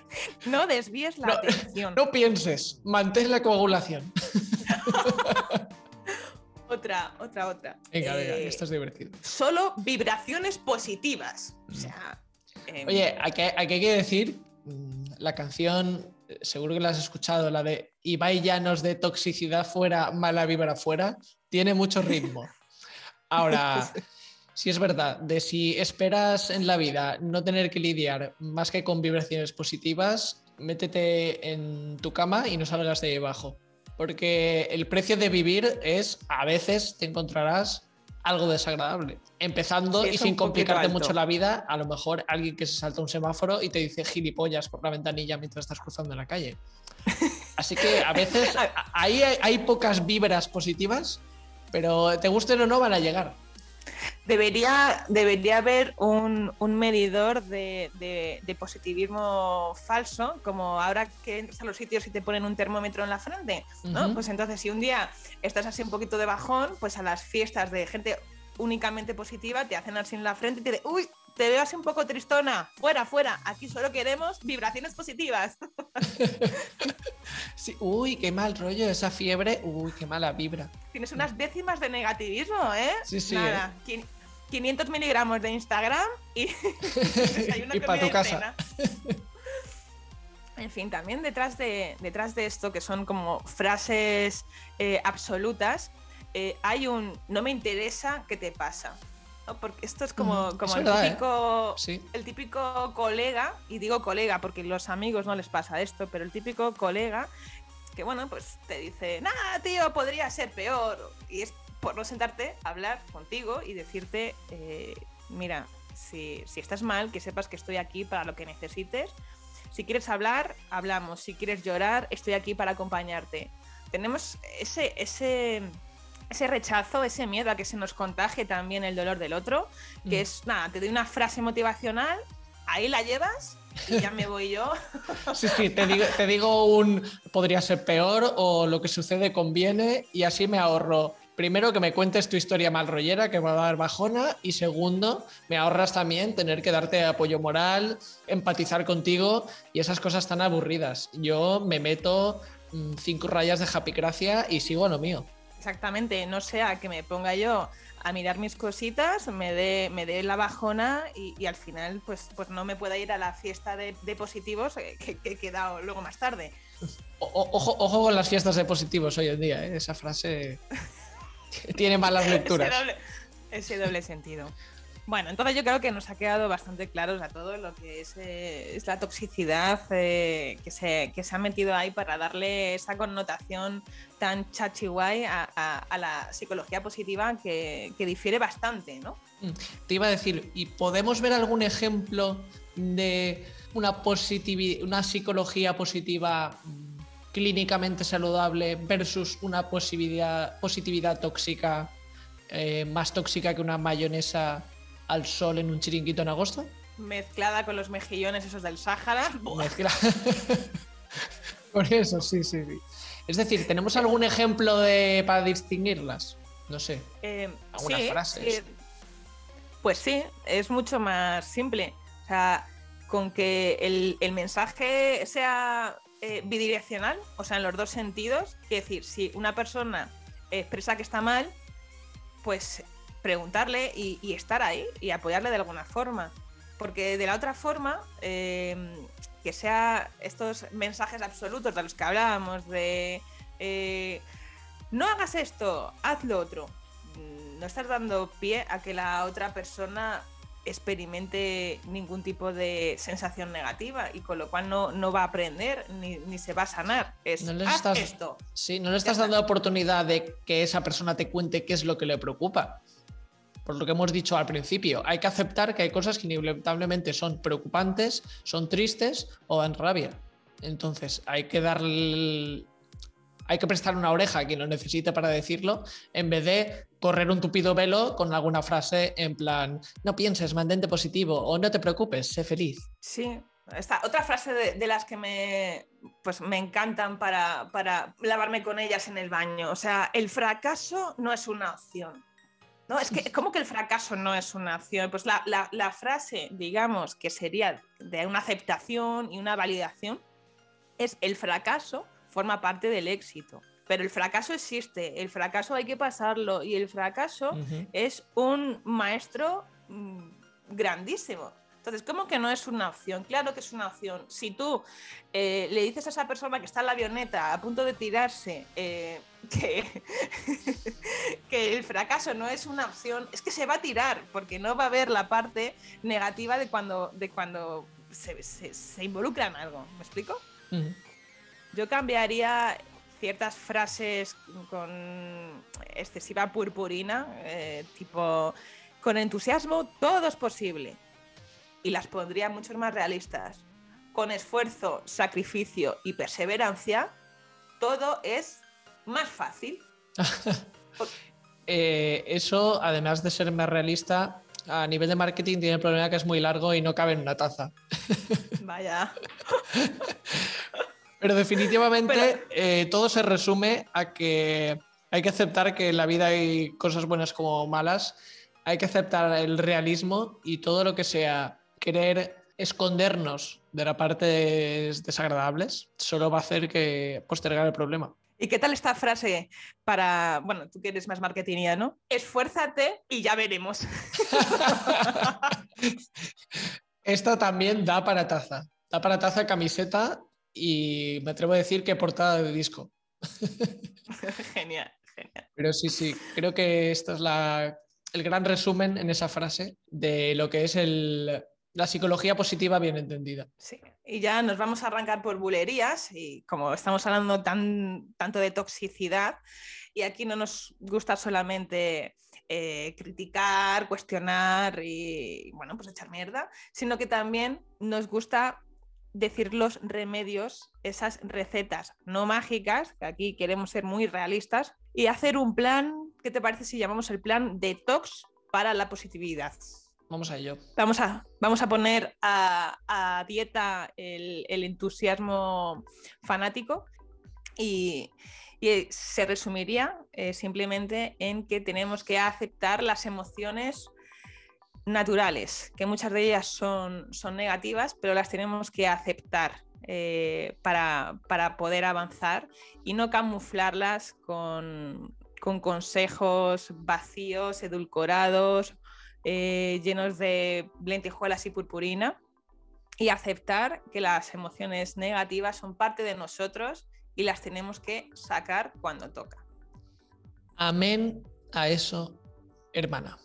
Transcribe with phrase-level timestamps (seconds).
[0.46, 1.94] No desvíes la atención.
[1.96, 4.12] No pienses, mantén la coagulación.
[6.70, 7.78] Otra, otra, otra.
[7.92, 9.10] Venga, venga, eh, esto es divertido.
[9.22, 11.56] Solo vibraciones positivas.
[11.68, 12.20] O sea.
[12.66, 16.98] Em, Oye, hay que, hay que decir, mm, la canción, eh, seguro que la has
[16.98, 22.48] escuchado, la de Ibai Llanos de toxicidad fuera, mala vibra fuera, tiene mucho ritmo.
[23.30, 23.92] Ahora.
[24.54, 28.84] si es verdad, de si esperas en la vida no tener que lidiar más que
[28.84, 33.56] con vibraciones positivas, métete en tu cama y no salgas de ahí abajo.
[34.00, 37.86] Porque el precio de vivir es, a veces te encontrarás
[38.22, 39.18] algo desagradable.
[39.38, 43.10] Empezando y sin complicarte mucho la vida, a lo mejor alguien que se salta un
[43.10, 46.56] semáforo y te dice gilipollas por la ventanilla mientras estás cruzando la calle.
[47.56, 48.56] Así que a veces
[48.94, 51.20] hay, hay pocas vibras positivas,
[51.70, 53.34] pero te gusten o no van a llegar.
[54.26, 62.06] Debería, debería haber un, medidor de, positivismo falso, como ahora que entras a los sitios
[62.06, 64.14] y te ponen un termómetro en la frente, ¿no?
[64.14, 65.10] Pues entonces, si un día
[65.42, 68.18] estás así un poquito de bajón, pues a las fiestas de gente
[68.58, 71.08] únicamente positiva te hacen así en la frente y te dicen, uy,
[71.40, 75.56] te veo así un poco tristona, fuera, fuera, aquí solo queremos vibraciones positivas.
[77.54, 80.70] Sí, uy, qué mal rollo esa fiebre, uy, qué mala vibra.
[80.92, 82.92] Tienes unas décimas de negativismo, ¿eh?
[83.04, 83.34] Sí, sí.
[83.34, 83.72] Nada,
[84.50, 84.90] 500 ¿eh?
[84.90, 86.42] miligramos de Instagram y,
[87.74, 88.54] y para tu casa.
[90.56, 94.44] En fin, también detrás de, detrás de esto, que son como frases
[94.78, 95.90] eh, absolutas,
[96.34, 98.96] eh, hay un no me interesa qué te pasa.
[99.60, 101.74] Porque esto es como, como el, típico,
[102.12, 106.30] el típico colega, y digo colega porque los amigos no les pasa esto, pero el
[106.30, 107.28] típico colega
[107.96, 110.98] que, bueno, pues te dice, nada, tío, podría ser peor.
[111.28, 114.94] Y es por no sentarte a hablar contigo y decirte, eh,
[115.28, 119.10] mira, si, si estás mal, que sepas que estoy aquí para lo que necesites.
[119.72, 121.20] Si quieres hablar, hablamos.
[121.20, 123.50] Si quieres llorar, estoy aquí para acompañarte.
[123.90, 125.62] Tenemos ese, ese
[126.30, 129.68] ese rechazo, ese miedo a que se nos contagie también el dolor del otro,
[130.08, 130.22] que mm.
[130.22, 132.18] es, nada, te doy una frase motivacional,
[132.66, 134.72] ahí la llevas y ya me voy yo.
[135.34, 140.06] Sí, sí, te digo, te digo un podría ser peor o lo que sucede conviene
[140.12, 141.16] y así me ahorro.
[141.36, 144.36] Primero, que me cuentes tu historia mal rollera, que me va a dar bajona.
[144.42, 150.28] Y segundo, me ahorras también tener que darte apoyo moral, empatizar contigo y esas cosas
[150.28, 151.08] tan aburridas.
[151.14, 155.24] Yo me meto mm, cinco rayas de japicracia y sigo a lo mío.
[155.60, 157.68] Exactamente, no sea que me ponga yo
[158.02, 162.48] a mirar mis cositas, me dé, me dé la bajona y, al final pues, pues
[162.48, 166.54] no me pueda ir a la fiesta de, positivos que, he quedado luego más tarde.
[167.18, 169.76] ojo, ojo, con las fiestas de positivos hoy en día, ¿eh?
[169.76, 170.58] esa frase
[171.76, 172.74] tiene malas lecturas.
[173.50, 174.50] ese doble sentido.
[175.10, 178.14] Bueno, entonces yo creo que nos ha quedado bastante claro a todo lo que es,
[178.16, 183.82] eh, la toxicidad eh, que, se, ha metido ahí para darle esa connotación
[184.20, 189.16] tan chachi a, a, la psicología positiva que, difiere bastante, ¿no?
[189.40, 189.50] Mm,
[189.88, 192.40] te iba a decir, ¿y podemos ver algún ejemplo
[192.76, 193.44] de
[193.74, 194.00] una,
[194.84, 196.98] una psicología positiva mm,
[197.32, 201.90] clínicamente saludable versus una positividad, positividad tóxica,
[202.48, 204.64] eh, más tóxica que una mayonesa
[205.10, 206.64] al sol en un chiringuito en agosto.
[206.96, 209.28] Mezclada con los mejillones esos del Sáhara.
[209.56, 209.96] Mezclada.
[211.72, 212.78] Por eso, sí, sí, sí.
[213.26, 216.36] Es decir, ¿tenemos algún ejemplo de, para distinguirlas?
[216.68, 217.00] No sé.
[217.22, 218.58] Eh, algunas frases.
[218.58, 218.64] Eh,
[219.82, 221.94] pues sí, es mucho más simple.
[222.24, 222.68] O sea,
[223.08, 223.78] con que
[224.20, 229.54] el, mensaje sea eh, bidireccional, o sea, en los dos sentidos, es decir, si una
[229.54, 230.10] persona
[230.50, 231.52] expresa que está mal,
[232.42, 232.84] pues
[233.22, 236.30] preguntarle y, estar ahí y apoyarle de alguna forma.
[236.78, 238.94] Porque de la otra forma, em,
[239.42, 243.20] que sea estos mensajes absolutos de los que hablábamos, de
[243.58, 244.20] eh,
[244.90, 246.66] no hagas esto, haz lo otro,
[247.16, 250.22] mm, no estás dando pie a que la otra persona
[250.64, 255.86] experimente ningún tipo de sensación negativa y con lo cual no, no va a aprender
[255.90, 257.14] ni, se va a sanar.
[257.24, 258.36] Es, no le estás, esto.
[258.52, 261.84] Sí, no le estás dando la oportunidad de que esa persona te cuente qué es
[261.84, 262.82] lo que le preocupa
[263.70, 267.12] por lo que hemos dicho al principio, hay que aceptar que hay cosas que inevitablemente
[267.12, 270.10] son preocupantes, son tristes o dan rabia.
[270.60, 272.66] Entonces, hay que darle
[273.46, 277.30] hay que prestar una oreja a quien lo necesite para decirlo, en vez de correr
[277.30, 281.78] un tupido velo con alguna frase en plan, no pienses, mantente positivo o no te
[281.78, 282.90] preocupes, sé feliz.
[282.98, 283.40] Sí,
[283.76, 285.86] esta, otra frase de, las que me,
[286.24, 289.70] pues me encantan para, para lavarme con ellas en el baño.
[289.70, 292.24] O sea, el fracaso no es una opción
[292.90, 295.12] No, es que, ¿cómo que el fracaso no es una opción?
[295.12, 300.20] Pues la, la frase, digamos, que sería de una aceptación y una validación,
[300.98, 303.62] es el fracaso forma parte del éxito.
[303.86, 307.52] Pero el fracaso existe, el fracaso hay que pasarlo y el fracaso
[307.92, 310.30] es un maestro mm,
[310.70, 311.52] grandísimo.
[311.80, 313.24] Entonces, ¿cómo que no es una opción?
[313.24, 314.22] Claro que es una opción.
[314.28, 314.84] Si tú
[315.32, 318.66] eh, le dices a esa persona que está en la avioneta a punto de tirarse
[318.76, 319.18] eh,
[319.50, 320.02] que,
[321.48, 324.76] que el fracaso no es una opción, es que se va a tirar, porque no
[324.76, 329.86] va a ver la parte negativa de cuando, de cuando se, se, involucra en algo.
[329.94, 330.38] ¿Me explico?
[331.72, 332.76] Yo cambiaría
[333.20, 334.36] ciertas frases
[334.68, 335.64] con
[335.94, 338.54] excesiva purpurina, eh, tipo,
[339.00, 340.94] con entusiasmo todo es posible
[341.82, 343.64] y las pondría mucho más realistas.
[344.12, 347.10] Con esfuerzo, sacrificio y perseverancia,
[347.78, 348.60] todo es
[349.06, 349.78] más fácil.
[351.72, 356.16] Eh, eso, además de ser más realista, a nivel de marketing tiene el problema que
[356.16, 357.70] es muy largo y no cabe en una taza.
[358.62, 359.12] Vaya.
[361.20, 364.80] Pero definitivamente eh, todo se resume a que
[365.12, 368.16] hay que aceptar que en la vida hay cosas buenas como malas,
[368.64, 374.26] hay que aceptar el realismo y todo lo que sea querer escondernos de la parte
[374.26, 378.14] desagradables solo va a hacer que postergar el problema.
[378.38, 379.50] ¿Y qué tal esta frase
[379.84, 381.98] para, bueno, tú que eres más marketingiano?
[382.08, 383.80] Esfuérzate y ya veremos.
[387.02, 388.66] Esta también da para taza.
[388.90, 390.22] Da para taza, camiseta
[390.54, 392.90] y me atrevo a decir que portada de disco.
[394.54, 395.48] genial, genial.
[395.54, 397.78] Pero sí, sí, creo que esta es la,
[398.12, 402.96] el gran resumen en esa frase de lo que es el, la psicología positiva bien
[402.96, 403.48] entendida.
[403.56, 408.38] Sí, y ya nos vamos a arrancar por bulerías y como estamos hablando tan, tanto
[408.38, 409.36] de toxicidad
[409.94, 412.14] y aquí no nos gusta solamente
[412.48, 418.62] eh, criticar, cuestionar y, bueno, pues echar mierda, sino que también nos gusta
[419.12, 425.36] decir los remedios, esas recetas no mágicas, que aquí queremos ser muy realistas, y hacer
[425.36, 429.52] un plan, ¿qué te parece si llamamos el plan detox para la positividad?
[430.10, 430.58] Vamos a ello.
[430.76, 435.84] Vamos a, vamos a poner a, dieta el, entusiasmo
[436.24, 436.84] fanático
[437.56, 438.10] y,
[438.90, 443.88] se resumiría eh, simplemente en que tenemos que aceptar las emociones
[444.84, 451.20] naturales, que muchas de ellas son, son negativas, pero las tenemos que aceptar eh, para,
[451.56, 452.48] poder avanzar
[452.84, 455.16] y no camuflarlas con,
[455.62, 458.76] consejos vacíos, edulcorados,
[459.24, 462.20] eh, llenos de lentejuelas y purpurina,
[463.00, 468.74] y aceptar que las emociones negativas son parte de nosotros y las tenemos que sacar
[468.82, 469.42] cuando toca.
[470.56, 472.20] Amén a eso,
[472.74, 473.16] hermana.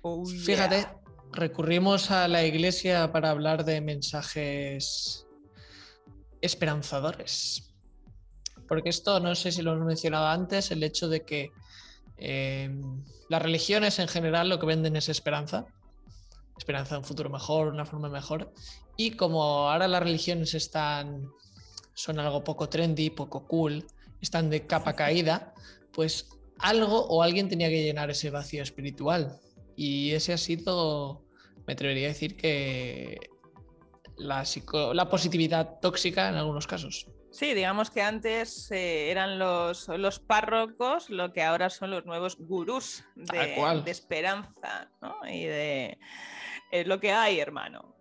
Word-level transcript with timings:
Oh, 0.00 0.24
Fíjate, 0.24 0.88
recurrimos 1.32 2.10
a 2.10 2.26
la 2.26 2.44
iglesia 2.44 3.12
para 3.12 3.28
hablar 3.28 3.66
de 3.66 3.82
mensajes 3.82 5.26
esperanzadores. 6.40 7.74
Porque 8.66 8.88
esto, 8.88 9.20
no 9.20 9.34
sé 9.34 9.52
si 9.52 9.60
lo 9.60 9.74
hemos 9.74 9.86
mencionado 9.86 10.26
antes, 10.26 10.70
el 10.70 10.82
hecho 10.82 11.08
de 11.10 11.26
que 11.26 11.52
eh, 12.24 12.70
las 13.28 13.42
religiones 13.42 13.98
en 13.98 14.06
general 14.06 14.48
lo 14.48 14.60
que 14.60 14.66
venden 14.66 14.94
es 14.94 15.08
esperanza. 15.08 15.66
Esperanza 16.56 16.94
de 16.94 17.00
un 17.00 17.04
futuro 17.04 17.30
mejor, 17.30 17.68
una 17.68 17.84
forma 17.84 18.08
mejor. 18.08 18.52
Y 18.96 19.12
como 19.12 19.42
ahora 19.42 19.88
las 19.88 20.02
religiones 20.02 20.54
están, 20.54 21.28
son 21.94 22.20
algo 22.20 22.44
poco 22.44 22.68
trendy, 22.68 23.10
poco 23.10 23.46
cool, 23.48 23.84
están 24.20 24.50
de 24.50 24.66
capa 24.66 24.92
caída, 25.02 25.52
pues 25.92 26.28
algo 26.58 27.06
o 27.06 27.22
alguien 27.24 27.48
tenía 27.48 27.68
que 27.68 27.82
llenar 27.82 28.08
ese 28.10 28.30
vacío 28.30 28.62
espiritual. 28.62 29.40
Y 29.74 30.12
ese 30.12 30.32
ha 30.32 30.38
sido, 30.38 31.24
me 31.66 31.72
atrevería 31.72 32.06
a 32.06 32.12
decir 32.12 32.36
que 32.36 33.18
la, 34.16 34.44
la 34.94 35.08
positividad 35.08 35.80
tóxica 35.80 36.28
en 36.28 36.36
algunos 36.36 36.68
casos. 36.68 37.08
Sí, 37.32 37.54
digamos 37.54 37.90
que 37.90 38.02
antes 38.02 38.70
eh, 38.70 39.10
eran 39.10 39.38
los, 39.38 39.88
los, 39.88 40.20
párrocos 40.20 41.08
lo 41.08 41.32
que 41.32 41.42
ahora 41.42 41.70
son 41.70 41.90
los 41.90 42.04
nuevos 42.04 42.36
gurús 42.38 43.04
de, 43.16 43.82
esperanza 43.86 44.90
¿no? 45.00 45.16
y 45.26 45.44
de 45.44 45.98
lo 46.84 47.00
que 47.00 47.12
hay, 47.12 47.40
hermano. 47.40 47.96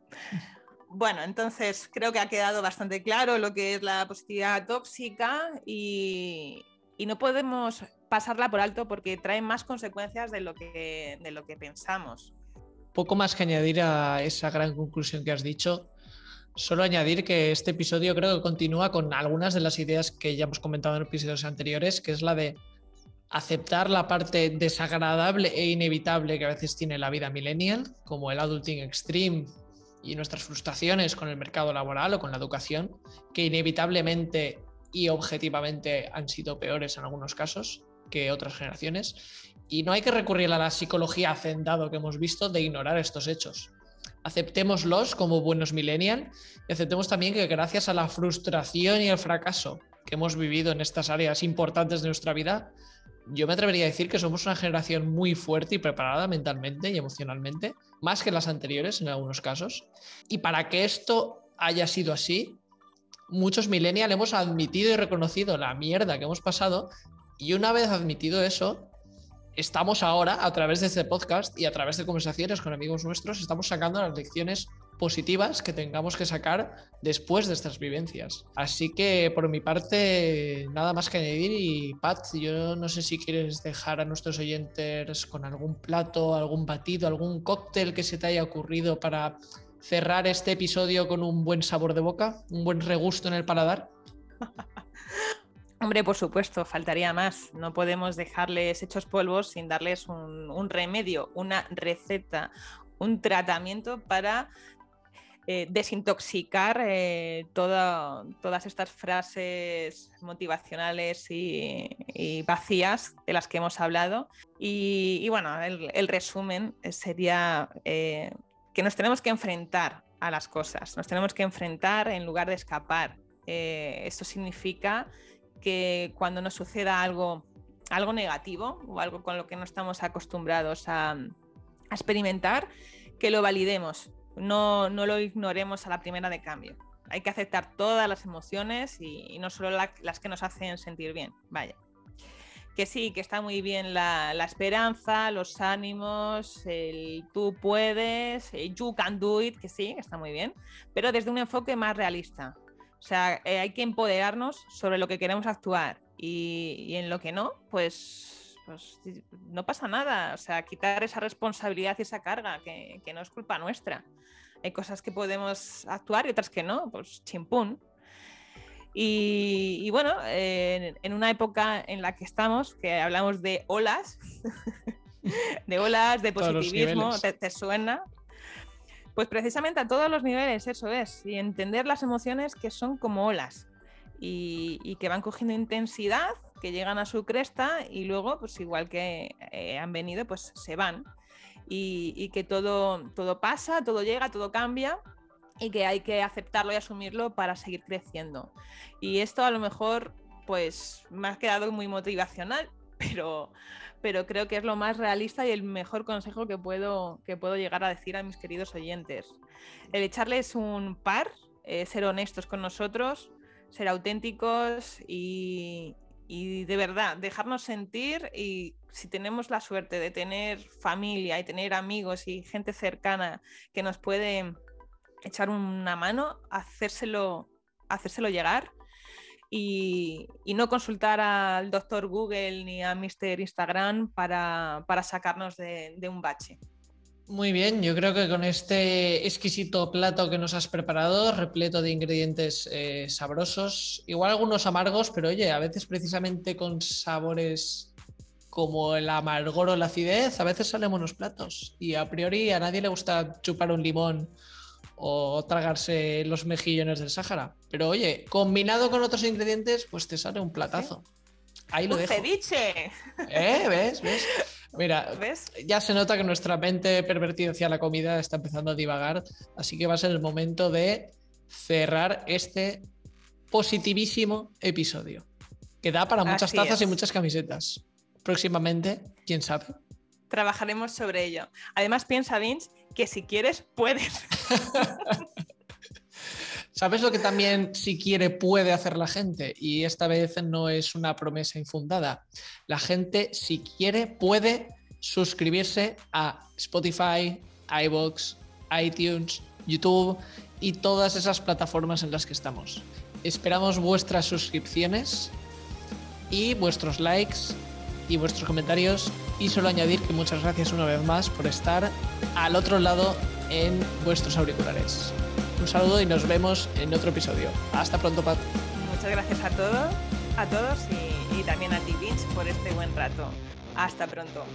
Bueno, 0.89 1.23
entonces 1.23 1.89
creo 1.91 2.11
que 2.11 2.19
ha 2.19 2.27
quedado 2.27 2.61
bastante 2.61 3.01
claro 3.01 3.37
lo 3.37 3.53
que 3.53 3.75
es 3.75 3.81
la 3.81 4.05
positividad 4.05 4.67
tóxica 4.67 5.49
y, 5.65 6.65
y 6.97 7.05
no 7.05 7.17
podemos 7.17 7.85
pasarla 8.09 8.51
por 8.51 8.59
alto 8.59 8.89
porque 8.89 9.15
trae 9.15 9.41
más 9.41 9.63
consecuencias 9.63 10.31
de 10.31 10.41
lo 10.41 10.53
que, 10.53 11.17
de 11.21 11.31
lo 11.31 11.45
que 11.45 11.55
pensamos. 11.55 12.33
Poco 12.93 13.15
más 13.15 13.35
que 13.35 13.43
añadir 13.43 13.79
a 13.81 14.21
esa 14.21 14.51
gran 14.51 14.75
conclusión 14.75 15.23
que 15.23 15.31
has 15.31 15.43
dicho. 15.43 15.89
Solo 16.55 16.83
añadir 16.83 17.23
que 17.23 17.51
este 17.51 17.71
episodio 17.71 18.13
creo 18.13 18.35
que 18.35 18.41
continúa 18.41 18.91
con 18.91 19.13
algunas 19.13 19.53
de 19.53 19.61
las 19.61 19.79
ideas 19.79 20.11
que 20.11 20.35
ya 20.35 20.43
hemos 20.43 20.59
comentado 20.59 20.97
en 20.97 21.03
episodios 21.03 21.45
anteriores, 21.45 22.01
que 22.01 22.11
es 22.11 22.21
la 22.21 22.35
de 22.35 22.55
aceptar 23.29 23.89
la 23.89 24.07
parte 24.07 24.49
desagradable 24.49 25.47
e 25.55 25.67
inevitable 25.67 26.37
que 26.37 26.45
a 26.45 26.49
veces 26.49 26.75
tiene 26.75 26.97
la 26.97 27.09
vida 27.09 27.29
millennial, 27.29 27.95
como 28.03 28.31
el 28.31 28.39
adulting 28.39 28.79
extreme 28.79 29.45
y 30.03 30.15
nuestras 30.15 30.43
frustraciones 30.43 31.15
con 31.15 31.29
el 31.29 31.37
mercado 31.37 31.71
laboral 31.71 32.13
o 32.13 32.19
con 32.19 32.31
la 32.31 32.37
educación, 32.37 32.91
que 33.33 33.45
inevitablemente 33.45 34.59
y 34.91 35.07
objetivamente 35.07 36.09
han 36.11 36.27
sido 36.27 36.59
peores 36.59 36.97
en 36.97 37.05
algunos 37.05 37.33
casos 37.33 37.83
que 38.09 38.31
otras 38.31 38.55
generaciones. 38.55 39.15
Y 39.69 39.83
no 39.83 39.93
hay 39.93 40.01
que 40.01 40.11
recurrir 40.11 40.51
a 40.51 40.57
la 40.57 40.69
psicología 40.69 41.31
hacendado 41.31 41.89
que 41.89 41.95
hemos 41.95 42.19
visto 42.19 42.49
de 42.49 42.59
ignorar 42.59 42.97
estos 42.97 43.27
hechos. 43.27 43.71
Aceptémoslos 44.23 45.15
como 45.15 45.41
buenos 45.41 45.73
millennials 45.73 46.27
y 46.67 46.73
aceptemos 46.73 47.07
también 47.07 47.33
que 47.33 47.47
gracias 47.47 47.89
a 47.89 47.93
la 47.93 48.07
frustración 48.07 49.01
y 49.01 49.09
el 49.09 49.17
fracaso 49.17 49.79
que 50.05 50.15
hemos 50.15 50.35
vivido 50.35 50.71
en 50.71 50.81
estas 50.81 51.09
áreas 51.09 51.43
importantes 51.43 52.01
de 52.01 52.07
nuestra 52.07 52.33
vida, 52.33 52.71
yo 53.27 53.47
me 53.47 53.53
atrevería 53.53 53.85
a 53.85 53.87
decir 53.87 54.09
que 54.09 54.19
somos 54.19 54.45
una 54.45 54.55
generación 54.55 55.11
muy 55.11 55.35
fuerte 55.35 55.75
y 55.75 55.79
preparada 55.79 56.27
mentalmente 56.27 56.89
y 56.89 56.97
emocionalmente, 56.97 57.73
más 58.01 58.23
que 58.23 58.31
las 58.31 58.47
anteriores 58.47 59.01
en 59.01 59.09
algunos 59.09 59.41
casos. 59.41 59.85
Y 60.27 60.39
para 60.39 60.69
que 60.69 60.85
esto 60.85 61.43
haya 61.57 61.87
sido 61.87 62.13
así, 62.13 62.59
muchos 63.29 63.67
millennials 63.67 64.13
hemos 64.13 64.33
admitido 64.33 64.91
y 64.91 64.97
reconocido 64.97 65.57
la 65.57 65.73
mierda 65.73 66.17
que 66.17 66.25
hemos 66.25 66.41
pasado 66.41 66.89
y 67.37 67.53
una 67.53 67.71
vez 67.71 67.87
admitido 67.87 68.43
eso, 68.43 68.90
estamos 69.55 70.03
ahora, 70.03 70.45
a 70.45 70.53
través 70.53 70.79
de 70.79 70.87
este 70.87 71.03
podcast 71.03 71.57
y 71.59 71.65
a 71.65 71.71
través 71.71 71.97
de 71.97 72.05
conversaciones 72.05 72.61
con 72.61 72.73
amigos 72.73 73.03
nuestros, 73.03 73.39
estamos 73.39 73.67
sacando 73.67 74.01
las 74.01 74.15
lecciones 74.15 74.67
positivas 74.97 75.63
que 75.63 75.73
tengamos 75.73 76.15
que 76.15 76.25
sacar 76.25 76.75
después 77.01 77.47
de 77.47 77.53
estas 77.53 77.79
vivencias. 77.79 78.45
Así 78.55 78.93
que 78.93 79.31
por 79.33 79.49
mi 79.49 79.59
parte, 79.59 80.67
nada 80.73 80.93
más 80.93 81.09
que 81.09 81.17
añadir 81.17 81.51
y 81.53 81.93
Pat, 81.95 82.25
yo 82.33 82.75
no 82.75 82.87
sé 82.87 83.01
si 83.01 83.17
quieres 83.17 83.63
dejar 83.63 83.99
a 83.99 84.05
nuestros 84.05 84.37
oyentes 84.37 85.25
con 85.25 85.43
algún 85.43 85.75
plato, 85.75 86.35
algún 86.35 86.65
batido, 86.65 87.07
algún 87.07 87.41
cóctel 87.41 87.93
que 87.93 88.03
se 88.03 88.17
te 88.17 88.27
haya 88.27 88.43
ocurrido 88.43 88.99
para 88.99 89.37
cerrar 89.81 90.27
este 90.27 90.51
episodio 90.51 91.07
con 91.07 91.23
un 91.23 91.43
buen 91.43 91.63
sabor 91.63 91.95
de 91.95 92.01
boca, 92.01 92.43
un 92.51 92.63
buen 92.63 92.79
regusto 92.79 93.27
en 93.27 93.33
el 93.33 93.43
paladar. 93.43 93.89
Hombre, 95.81 96.03
por 96.03 96.15
supuesto, 96.15 96.63
faltaría 96.63 97.11
más. 97.11 97.51
No 97.55 97.73
podemos 97.73 98.15
dejarles 98.15 98.83
hechos 98.83 99.07
polvos 99.07 99.49
sin 99.49 99.67
darles 99.67 100.07
un, 100.07 100.69
remedio, 100.69 101.31
una 101.33 101.65
receta, 101.71 102.51
un 102.99 103.19
tratamiento 103.19 103.99
para 103.99 104.51
eh, 105.47 105.65
desintoxicar 105.71 106.79
eh, 106.85 107.47
todas 107.53 108.65
estas 108.67 108.91
frases 108.91 110.11
motivacionales 110.21 111.25
y, 111.31 112.43
vacías 112.45 113.15
de 113.25 113.33
las 113.33 113.47
que 113.47 113.57
hemos 113.57 113.79
hablado. 113.79 114.29
Y, 114.59 115.27
bueno, 115.29 115.63
el, 115.63 116.07
resumen 116.07 116.75
sería 116.91 117.69
eh, 117.85 118.29
que 118.75 118.83
nos 118.83 118.95
tenemos 118.95 119.19
que 119.19 119.31
enfrentar 119.31 120.03
a 120.19 120.29
las 120.29 120.47
cosas, 120.47 120.95
nos 120.95 121.07
tenemos 121.07 121.33
que 121.33 121.41
enfrentar 121.41 122.07
en 122.07 122.27
lugar 122.27 122.47
de 122.47 122.53
escapar. 122.53 123.17
esto 123.47 124.23
significa 124.23 125.07
que 125.61 126.13
cuando 126.17 126.41
nos 126.41 126.53
suceda 126.53 127.01
algo, 127.01 127.45
algo 127.89 128.13
negativo 128.13 128.81
o 128.87 128.99
algo 128.99 129.23
con 129.23 129.37
lo 129.37 129.47
que 129.47 129.55
no 129.55 129.63
estamos 129.63 130.03
acostumbrados 130.03 130.87
a, 130.87 131.17
experimentar, 131.91 132.69
que 133.19 133.31
lo 133.31 133.41
validemos, 133.41 134.11
no, 134.37 134.89
no, 134.89 135.05
lo 135.05 135.19
ignoremos 135.19 135.85
a 135.85 135.89
la 135.89 135.99
primera 135.99 136.29
de 136.29 136.41
cambio. 136.41 136.77
Hay 137.09 137.19
que 137.19 137.29
aceptar 137.29 137.75
todas 137.75 138.07
las 138.07 138.23
emociones 138.23 138.97
y, 139.01 139.37
no 139.39 139.49
solo 139.49 139.71
las 139.71 140.19
que 140.21 140.29
nos 140.29 140.41
hacen 140.41 140.77
sentir 140.77 141.11
bien. 141.11 141.33
Vaya. 141.49 141.75
Que 142.77 142.85
sí, 142.85 143.11
que 143.11 143.19
está 143.19 143.41
muy 143.41 143.61
bien 143.61 143.93
la, 143.93 144.33
la 144.33 144.45
esperanza, 144.45 145.29
los 145.31 145.59
ánimos, 145.59 146.65
el 146.65 147.25
tú 147.33 147.53
puedes, 147.61 148.53
el 148.53 148.73
you 148.73 148.95
can 148.95 149.19
do 149.19 149.41
it, 149.41 149.59
que 149.59 149.67
sí, 149.67 149.93
está 149.97 150.17
muy 150.17 150.31
bien, 150.31 150.53
pero 150.93 151.11
desde 151.11 151.29
un 151.29 151.37
enfoque 151.37 151.75
más 151.75 151.97
realista. 151.97 152.55
O 153.01 153.03
sea, 153.03 153.41
eh, 153.45 153.57
hay 153.57 153.71
que 153.71 153.81
empoderarnos 153.81 154.63
sobre 154.69 154.99
lo 154.99 155.07
que 155.07 155.17
queremos 155.17 155.47
actuar 155.47 155.99
y, 156.17 156.93
en 156.93 157.09
lo 157.09 157.19
que 157.19 157.31
no, 157.31 157.53
pues, 157.71 158.55
pues, 158.67 159.01
no 159.47 159.65
pasa 159.65 159.87
nada. 159.87 160.35
O 160.35 160.37
sea, 160.37 160.61
quitar 160.61 161.03
esa 161.03 161.19
responsabilidad 161.19 161.95
y 161.97 162.03
esa 162.03 162.21
carga 162.21 162.61
que, 162.63 163.01
no 163.11 163.21
es 163.21 163.31
culpa 163.31 163.57
nuestra. 163.57 164.05
Hay 164.63 164.71
cosas 164.71 165.01
que 165.01 165.11
podemos 165.11 165.87
actuar 165.87 166.27
y 166.27 166.29
otras 166.29 166.51
que 166.51 166.61
no, 166.61 166.91
pues 166.91 167.23
chimpún. 167.23 167.79
Y, 168.93 169.89
bueno, 169.89 170.13
en, 170.23 171.13
una 171.13 171.31
época 171.31 171.83
en 171.87 172.03
la 172.03 172.15
que 172.15 172.25
estamos, 172.25 172.75
que 172.75 173.01
hablamos 173.01 173.41
de 173.41 173.63
olas, 173.65 174.19
de 175.65 175.79
olas, 175.79 176.21
de 176.21 176.33
positivismo, 176.33 177.17
¿te, 177.17 177.49
suena? 177.49 178.03
Pues 179.15 179.27
precisamente 179.27 179.79
a 179.79 179.87
todos 179.87 180.09
los 180.09 180.23
niveles, 180.23 180.67
eso 180.67 180.87
es, 180.87 181.25
y 181.25 181.35
entender 181.35 181.85
las 181.85 182.01
emociones 182.03 182.55
que 182.55 182.71
son 182.71 182.97
como 182.97 183.25
olas 183.25 183.67
y, 184.21 184.95
que 184.99 185.09
van 185.09 185.21
cogiendo 185.21 185.53
intensidad, 185.53 186.29
que 186.61 186.71
llegan 186.71 186.97
a 186.99 187.05
su 187.05 187.25
cresta 187.25 187.79
y 187.89 188.05
luego, 188.05 188.39
pues 188.39 188.59
igual 188.59 188.87
que 188.87 189.35
eh, 189.51 189.79
han 189.79 189.91
venido, 189.91 190.25
pues 190.25 190.51
se 190.55 190.75
van. 190.75 191.03
Y, 191.67 192.29
que 192.33 192.43
todo, 192.43 193.09
todo 193.15 193.39
pasa, 193.39 193.81
todo 193.83 194.03
llega, 194.03 194.29
todo 194.29 194.51
cambia 194.51 194.99
y 195.59 195.69
que 195.69 195.85
hay 195.85 196.01
que 196.01 196.21
aceptarlo 196.21 196.73
y 196.73 196.75
asumirlo 196.75 197.33
para 197.33 197.55
seguir 197.55 197.83
creciendo. 197.83 198.51
Y 198.99 199.19
esto 199.19 199.43
a 199.43 199.51
lo 199.51 199.59
mejor, 199.59 200.13
pues 200.45 201.05
me 201.09 201.29
ha 201.29 201.37
quedado 201.37 201.71
muy 201.71 201.87
motivacional, 201.87 202.69
pero, 203.01 203.51
pero 204.01 204.25
creo 204.25 204.47
que 204.47 204.57
es 204.57 204.63
lo 204.63 204.75
más 204.75 204.97
realista 204.97 205.45
y 205.45 205.51
el 205.51 205.63
mejor 205.63 206.05
consejo 206.05 206.47
que 206.47 206.57
puedo, 206.57 207.21
que 207.25 207.37
puedo 207.37 207.57
llegar 207.57 207.83
a 207.83 207.89
decir 207.89 208.17
a 208.17 208.23
mis 208.23 208.37
queridos 208.37 208.75
oyentes. 208.75 209.33
El 209.91 210.03
echarles 210.03 210.55
un 210.55 210.95
par, 210.95 211.31
eh, 211.63 211.85
ser 211.85 212.05
honestos 212.05 212.45
con 212.45 212.61
nosotros, 212.61 213.31
ser 213.69 213.87
auténticos 213.87 214.99
y, 215.07 215.95
y 216.27 216.65
de 216.65 216.77
verdad 216.77 217.17
dejarnos 217.17 217.63
sentir 217.63 218.29
y 218.35 218.75
si 218.91 219.07
tenemos 219.07 219.49
la 219.49 219.61
suerte 219.61 219.99
de 219.99 220.11
tener 220.11 220.59
familia 220.59 221.39
y 221.39 221.43
tener 221.43 221.73
amigos 221.73 222.27
y 222.27 222.43
gente 222.43 222.73
cercana 222.73 223.41
que 223.73 223.83
nos 223.83 223.97
puede 223.97 224.53
echar 225.23 225.49
una 225.49 225.95
mano, 225.95 226.39
hacérselo, 226.49 227.49
hacérselo 227.87 228.29
llegar 228.29 228.71
y, 229.53 230.27
no 230.55 230.69
consultar 230.69 231.19
al 231.19 231.69
doctor 231.69 232.07
Google 232.07 232.63
ni 232.63 232.81
a 232.81 232.95
Mr. 232.95 233.39
Instagram 233.39 234.11
para, 234.13 235.03
sacarnos 235.03 235.57
de, 235.57 236.09
un 236.09 236.21
bache. 236.21 236.57
Muy 237.27 237.51
bien, 237.51 237.81
yo 237.81 237.93
creo 237.93 238.13
que 238.13 238.27
con 238.27 238.43
este 238.43 239.25
exquisito 239.27 239.91
plato 239.91 240.29
que 240.29 240.37
nos 240.37 240.53
has 240.53 240.67
preparado, 240.67 241.33
repleto 241.33 241.81
de 241.81 241.91
ingredientes 241.91 242.67
eh, 242.71 243.07
sabrosos, 243.09 244.03
igual 244.07 244.31
algunos 244.31 244.65
amargos, 244.65 245.11
pero 245.11 245.29
oye, 245.29 245.51
a 245.51 245.59
veces 245.59 245.85
precisamente 245.85 246.55
con 246.55 246.81
sabores 246.81 247.93
como 248.49 248.95
el 248.95 249.09
amargor 249.09 249.69
o 249.69 249.75
la 249.75 249.85
acidez, 249.85 250.39
a 250.39 250.43
veces 250.43 250.67
salen 250.67 250.91
buenos 250.91 251.13
platos. 251.13 251.75
Y 251.79 251.95
a 251.95 252.09
priori 252.09 252.51
a 252.51 252.59
nadie 252.59 252.81
le 252.81 252.89
gusta 252.89 253.41
chupar 253.41 253.71
un 253.71 253.83
limón 253.83 254.29
o 255.03 255.43
tragarse 255.45 256.23
los 256.25 256.45
mejillones 256.45 256.99
del 256.99 257.09
Sáhara. 257.09 257.55
Pero 257.71 257.89
oye, 257.89 258.25
combinado 258.29 258.91
con 258.91 259.01
otros 259.01 259.23
ingredientes, 259.23 259.87
pues 259.89 260.07
te 260.07 260.15
sale 260.15 260.39
un 260.39 260.51
platazo. 260.53 261.03
Ahí 261.71 261.87
lo 261.87 261.97
dejo. 261.97 262.13
ceviche! 262.13 262.91
¿Eh? 263.29 263.65
¿Ves? 263.67 264.01
¿Ves? 264.01 264.27
Mira, 264.73 265.11
¿Ves? 265.19 265.51
ya 265.65 265.81
se 265.81 265.95
nota 265.95 266.15
que 266.17 266.23
nuestra 266.23 266.55
mente 266.57 267.01
pervertida 267.01 267.49
hacia 267.49 267.67
la 267.67 267.79
comida 267.79 268.19
está 268.19 268.35
empezando 268.35 268.71
a 268.71 268.75
divagar, 268.75 269.23
así 269.57 269.75
que 269.75 269.87
va 269.87 269.95
a 269.95 269.97
ser 269.97 270.11
el 270.11 270.21
momento 270.21 270.69
de 270.69 271.09
cerrar 271.47 272.23
este 272.27 272.83
positivísimo 273.49 274.51
episodio, 274.61 275.25
que 275.81 275.91
da 275.91 276.07
para 276.07 276.23
muchas 276.23 276.53
tazas 276.53 276.79
y 276.79 276.85
muchas 276.85 277.11
camisetas. 277.11 277.83
Próximamente, 278.23 279.01
quién 279.25 279.41
sabe. 279.41 279.65
Trabajaremos 280.29 280.91
sobre 280.91 281.25
ello. 281.25 281.49
Además, 281.73 282.05
piensa, 282.05 282.37
Vince, 282.37 282.69
que 282.93 283.07
si 283.07 283.23
quieres, 283.23 283.63
puedes. 283.75 284.13
¿Sabes 286.71 287.01
lo 287.01 287.11
que 287.11 287.19
también, 287.19 287.75
si 287.75 287.99
quiere, 287.99 288.29
puede 288.29 288.71
hacer 288.71 288.97
la 288.97 289.07
gente? 289.07 289.53
Y 289.57 289.83
esta 289.83 290.07
vez 290.07 290.41
no 290.41 290.69
es 290.69 290.95
una 290.95 291.15
promesa 291.15 291.59
infundada. 291.59 292.25
La 292.65 292.79
gente, 292.79 293.29
si 293.33 293.59
quiere, 293.59 294.07
puede 294.07 294.67
suscribirse 294.99 295.97
a 296.11 296.47
Spotify, 296.57 297.39
iBox, 297.83 298.37
iTunes, 298.81 299.41
YouTube 299.67 300.17
y 300.59 300.73
todas 300.73 301.15
esas 301.15 301.39
plataformas 301.39 302.03
en 302.03 302.11
las 302.11 302.25
que 302.25 302.33
estamos. 302.33 302.81
Esperamos 303.23 303.77
vuestras 303.77 304.25
suscripciones 304.25 305.29
y 306.29 306.53
vuestros 306.55 306.99
likes 306.99 307.53
y 308.09 308.17
vuestros 308.17 308.45
comentarios 308.45 309.11
y 309.41 309.49
solo 309.49 309.69
añadir 309.69 309.99
que 310.01 310.13
muchas 310.13 310.43
gracias 310.43 310.71
una 310.71 310.85
vez 310.85 311.03
más 311.03 311.29
por 311.29 311.47
estar 311.47 311.89
al 312.35 312.55
otro 312.55 312.77
lado 312.77 313.15
en 313.49 313.79
vuestros 314.05 314.37
auriculares. 314.37 315.11
Un 315.59 315.67
saludo 315.67 315.99
y 315.99 316.05
nos 316.05 316.27
vemos 316.27 316.69
en 316.79 316.93
otro 316.93 317.09
episodio. 317.09 317.49
Hasta 317.73 317.97
pronto, 317.97 318.21
Pat. 318.21 318.37
Muchas 318.95 319.09
gracias 319.09 319.43
a 319.43 319.49
todos, 319.49 319.91
a 320.37 320.45
todos 320.45 320.79
y, 321.37 321.41
también 321.41 321.73
a 321.73 321.79
ti, 321.79 321.95
Vince, 321.99 322.27
por 322.35 322.47
este 322.47 322.71
buen 322.73 322.95
rato. 322.95 323.25
Hasta 323.75 324.05
pronto. 324.05 324.45